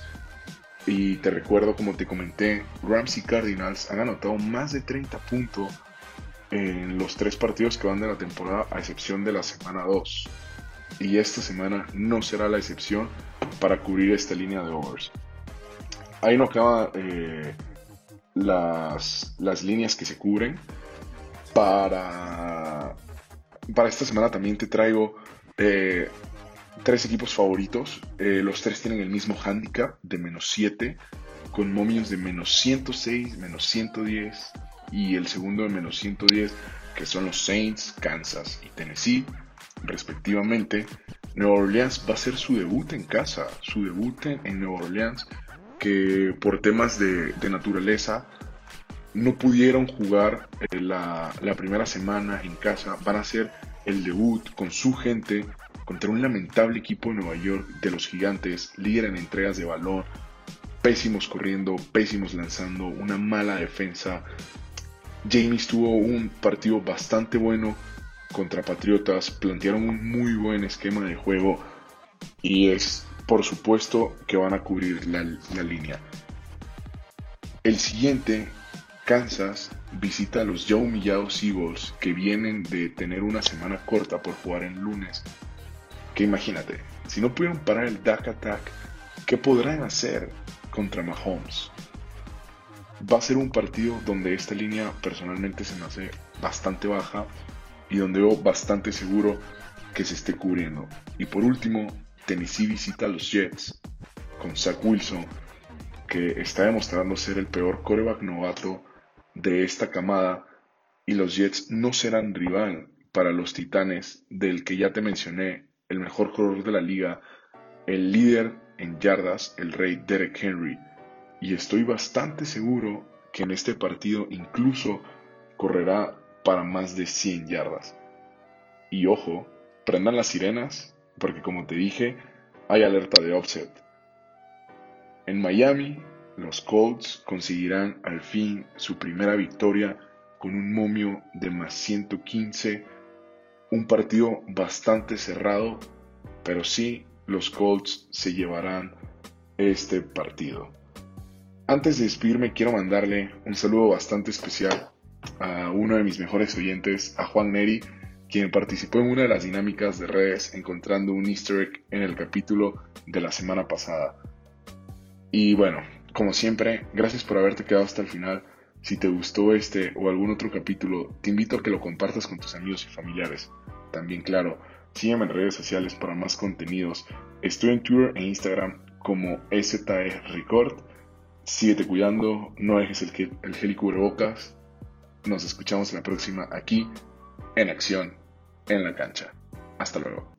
Y 0.86 1.16
te 1.16 1.30
recuerdo, 1.30 1.76
como 1.76 1.96
te 1.96 2.06
comenté, 2.06 2.64
Rams 2.82 3.18
y 3.18 3.22
Cardinals 3.22 3.90
han 3.90 4.00
anotado 4.00 4.38
más 4.38 4.72
de 4.72 4.80
30 4.80 5.18
puntos 5.18 5.70
en 6.50 6.96
los 6.96 7.14
tres 7.14 7.36
partidos 7.36 7.76
que 7.76 7.88
van 7.88 8.00
de 8.00 8.06
la 8.06 8.16
temporada, 8.16 8.68
a 8.70 8.78
excepción 8.78 9.22
de 9.22 9.32
la 9.32 9.42
semana 9.42 9.82
2. 9.82 10.30
Y 11.00 11.18
esta 11.18 11.42
semana 11.42 11.84
no 11.92 12.22
será 12.22 12.48
la 12.48 12.56
excepción 12.56 13.10
para 13.60 13.82
cubrir 13.82 14.14
esta 14.14 14.34
línea 14.34 14.62
de 14.62 14.70
overs. 14.70 15.12
Ahí 16.22 16.38
no 16.38 16.44
acaban 16.44 16.88
eh, 16.94 17.54
las, 18.36 19.34
las 19.38 19.64
líneas 19.64 19.96
que 19.96 20.04
se 20.04 20.16
cubren. 20.16 20.56
Para, 21.52 22.94
para 23.74 23.88
esta 23.88 24.04
semana 24.04 24.30
también 24.30 24.58
te 24.58 24.66
traigo 24.66 25.16
eh, 25.56 26.08
tres 26.84 27.04
equipos 27.06 27.34
favoritos. 27.34 28.00
Eh, 28.18 28.42
los 28.44 28.62
tres 28.62 28.80
tienen 28.80 29.00
el 29.00 29.10
mismo 29.10 29.36
handicap 29.42 29.96
de 30.02 30.18
menos 30.18 30.48
7. 30.50 30.96
con 31.50 31.72
momios 31.72 32.10
de 32.10 32.18
menos 32.18 32.54
106, 32.60 33.38
menos 33.38 33.64
110 33.64 34.52
y 34.92 35.16
el 35.16 35.26
segundo 35.26 35.62
de 35.62 35.70
menos 35.70 35.98
110, 35.98 36.52
que 36.94 37.06
son 37.06 37.24
los 37.24 37.42
Saints, 37.42 37.94
Kansas 37.98 38.60
y 38.62 38.68
Tennessee, 38.68 39.24
respectivamente. 39.82 40.84
Nueva 41.34 41.54
Orleans 41.54 42.04
va 42.08 42.14
a 42.14 42.18
ser 42.18 42.36
su 42.36 42.56
debut 42.56 42.92
en 42.92 43.04
casa, 43.04 43.46
su 43.62 43.84
debut 43.84 44.26
en 44.26 44.60
Nueva 44.60 44.84
Orleans, 44.84 45.26
que 45.78 46.34
por 46.40 46.60
temas 46.60 46.98
de, 46.98 47.34
naturaleza 47.48 48.26
no 49.14 49.36
pudieron 49.36 49.86
jugar 49.86 50.48
eh, 50.60 50.80
la, 50.80 51.32
la 51.40 51.54
primera 51.54 51.86
semana 51.86 52.40
en 52.42 52.54
casa, 52.56 52.96
van 53.04 53.16
a 53.16 53.20
hacer 53.20 53.50
el 53.86 54.04
debut 54.04 54.50
con 54.54 54.70
su 54.70 54.92
gente 54.92 55.46
contra 55.86 56.10
un 56.10 56.20
lamentable 56.20 56.80
equipo 56.80 57.08
de 57.08 57.16
Nueva 57.16 57.36
York 57.36 57.66
de 57.80 57.90
los 57.90 58.08
gigantes, 58.08 58.72
líder 58.76 59.06
en 59.06 59.16
entregas 59.16 59.56
de 59.56 59.64
balón, 59.64 60.04
pésimos 60.82 61.28
corriendo, 61.28 61.76
pésimos 61.92 62.34
lanzando, 62.34 62.86
una 62.86 63.16
mala 63.16 63.56
defensa. 63.56 64.22
James 65.30 65.66
tuvo 65.66 65.96
un 65.96 66.28
partido 66.28 66.80
bastante 66.80 67.38
bueno 67.38 67.76
contra 68.32 68.62
Patriotas, 68.62 69.30
plantearon 69.30 69.88
un 69.88 70.10
muy 70.10 70.34
buen 70.34 70.64
esquema 70.64 71.04
de 71.04 71.14
juego 71.14 71.62
y 72.42 72.68
es 72.68 73.06
por 73.26 73.44
supuesto 73.44 74.16
que 74.26 74.36
van 74.36 74.54
a 74.54 74.62
cubrir 74.62 75.06
la, 75.06 75.24
la 75.54 75.62
línea. 75.62 75.98
El 77.62 77.78
siguiente, 77.78 78.48
Kansas, 79.04 79.70
visita 79.92 80.42
a 80.42 80.44
los 80.44 80.68
ya 80.68 80.76
humillados 80.76 81.42
Eagles 81.42 81.94
que 82.00 82.12
vienen 82.12 82.62
de 82.62 82.88
tener 82.88 83.22
una 83.22 83.42
semana 83.42 83.84
corta 83.84 84.22
por 84.22 84.34
jugar 84.34 84.62
en 84.62 84.80
lunes 84.80 85.24
que 86.16 86.24
imagínate, 86.24 86.80
si 87.06 87.20
no 87.20 87.34
pudieron 87.34 87.58
parar 87.58 87.84
el 87.84 88.02
Dark 88.02 88.26
Attack, 88.26 88.62
¿qué 89.26 89.36
podrán 89.36 89.82
hacer 89.82 90.30
contra 90.70 91.02
Mahomes? 91.02 91.70
Va 93.12 93.18
a 93.18 93.20
ser 93.20 93.36
un 93.36 93.50
partido 93.50 94.00
donde 94.06 94.32
esta 94.32 94.54
línea 94.54 94.90
personalmente 95.02 95.62
se 95.62 95.76
me 95.76 95.84
hace 95.84 96.10
bastante 96.40 96.88
baja 96.88 97.26
y 97.90 97.98
donde 97.98 98.20
veo 98.20 98.34
bastante 98.38 98.92
seguro 98.92 99.38
que 99.94 100.06
se 100.06 100.14
esté 100.14 100.34
cubriendo. 100.34 100.88
Y 101.18 101.26
por 101.26 101.44
último, 101.44 101.88
Tennessee 102.26 102.66
visita 102.66 103.06
a 103.06 103.08
los 103.08 103.30
Jets 103.30 103.80
con 104.40 104.56
Zach 104.56 104.84
Wilson, 104.84 105.24
que 106.08 106.40
está 106.40 106.64
demostrando 106.64 107.16
ser 107.16 107.38
el 107.38 107.46
peor 107.46 107.82
coreback 107.82 108.22
novato 108.22 108.84
de 109.34 109.64
esta 109.64 109.90
camada 109.90 110.46
y 111.06 111.14
los 111.14 111.36
Jets 111.36 111.70
no 111.70 111.92
serán 111.92 112.34
rival 112.34 112.88
para 113.12 113.30
los 113.30 113.54
Titanes 113.54 114.24
del 114.28 114.64
que 114.64 114.76
ya 114.76 114.92
te 114.92 115.00
mencioné 115.00 115.66
el 115.88 116.00
mejor 116.00 116.32
corredor 116.32 116.64
de 116.64 116.72
la 116.72 116.80
liga, 116.80 117.20
el 117.86 118.10
líder 118.10 118.54
en 118.78 118.98
yardas, 118.98 119.54
el 119.58 119.72
rey 119.72 120.02
Derek 120.06 120.42
Henry. 120.42 120.78
Y 121.40 121.54
estoy 121.54 121.84
bastante 121.84 122.44
seguro 122.44 123.08
que 123.32 123.44
en 123.44 123.52
este 123.52 123.74
partido 123.74 124.26
incluso 124.30 125.00
correrá 125.56 126.18
para 126.44 126.64
más 126.64 126.96
de 126.96 127.06
100 127.06 127.46
yardas. 127.46 127.96
Y 128.90 129.06
ojo, 129.06 129.46
prendan 129.84 130.16
las 130.16 130.28
sirenas, 130.28 130.95
porque 131.18 131.42
como 131.42 131.66
te 131.66 131.74
dije, 131.74 132.16
hay 132.68 132.82
alerta 132.82 133.22
de 133.22 133.32
offset. 133.32 133.70
En 135.26 135.40
Miami, 135.40 135.98
los 136.36 136.60
Colts 136.60 137.22
conseguirán 137.26 137.98
al 138.04 138.20
fin 138.20 138.66
su 138.76 138.98
primera 138.98 139.34
victoria 139.34 139.98
con 140.38 140.54
un 140.54 140.72
momio 140.72 141.22
de 141.34 141.50
más 141.50 141.74
115 141.74 142.84
un 143.70 143.86
partido 143.86 144.42
bastante 144.48 145.18
cerrado, 145.18 145.80
pero 146.44 146.62
sí 146.62 147.04
los 147.26 147.50
Colts 147.50 148.08
se 148.10 148.32
llevarán 148.32 148.94
este 149.58 150.02
partido. 150.02 150.72
Antes 151.66 151.98
de 151.98 152.04
despedirme 152.04 152.52
quiero 152.52 152.72
mandarle 152.72 153.32
un 153.44 153.56
saludo 153.56 153.88
bastante 153.88 154.30
especial 154.30 154.90
a 155.40 155.70
uno 155.70 155.96
de 155.96 156.04
mis 156.04 156.20
mejores 156.20 156.56
oyentes, 156.56 157.18
a 157.18 157.26
Juan 157.26 157.50
Neri, 157.50 157.80
quien 158.28 158.50
participó 158.50 158.98
en 158.98 159.10
una 159.10 159.22
de 159.22 159.28
las 159.28 159.44
dinámicas 159.44 159.98
de 159.98 160.06
redes 160.06 160.54
encontrando 160.54 161.12
un 161.12 161.26
easter 161.26 161.60
egg 161.62 161.84
en 161.90 162.02
el 162.02 162.16
capítulo 162.16 162.82
de 163.06 163.20
la 163.20 163.32
semana 163.32 163.68
pasada. 163.68 164.16
Y 165.30 165.54
bueno, 165.54 165.82
como 166.12 166.32
siempre, 166.32 166.86
gracias 166.94 167.24
por 167.24 167.38
haberte 167.38 167.64
quedado 167.64 167.84
hasta 167.84 168.02
el 168.02 168.08
final. 168.08 168.42
Si 168.80 168.96
te 168.96 169.08
gustó 169.08 169.54
este 169.54 169.92
o 169.96 170.08
algún 170.08 170.30
otro 170.30 170.50
capítulo, 170.50 171.14
te 171.20 171.30
invito 171.30 171.56
a 171.56 171.62
que 171.62 171.70
lo 171.70 171.80
compartas 171.80 172.26
con 172.26 172.38
tus 172.38 172.54
amigos 172.54 172.86
y 172.86 172.94
familiares. 172.94 173.50
También, 173.92 174.22
claro, 174.22 174.58
sígueme 174.94 175.24
en 175.24 175.32
redes 175.32 175.54
sociales 175.54 175.94
para 175.94 176.14
más 176.14 176.36
contenidos. 176.36 177.06
Estoy 177.42 177.70
en 177.70 177.82
Twitter 177.82 178.12
e 178.14 178.24
Instagram 178.24 178.80
como 178.98 179.40
STE 179.50 180.20
Record. 180.28 180.80
Síguete 181.44 181.86
cuidando, 181.86 182.54
no 182.58 182.78
dejes 182.78 183.02
el, 183.02 183.30
el 183.42 183.54
gel 183.54 183.70
y 183.70 183.74
cubrebocas. 183.74 184.56
Nos 185.26 185.44
escuchamos 185.44 185.92
la 185.92 186.02
próxima 186.02 186.48
aquí, 186.50 186.88
en 187.56 187.70
acción, 187.70 188.16
en 188.68 188.84
la 188.84 188.94
cancha. 188.94 189.32
Hasta 189.78 189.98
luego. 189.98 190.35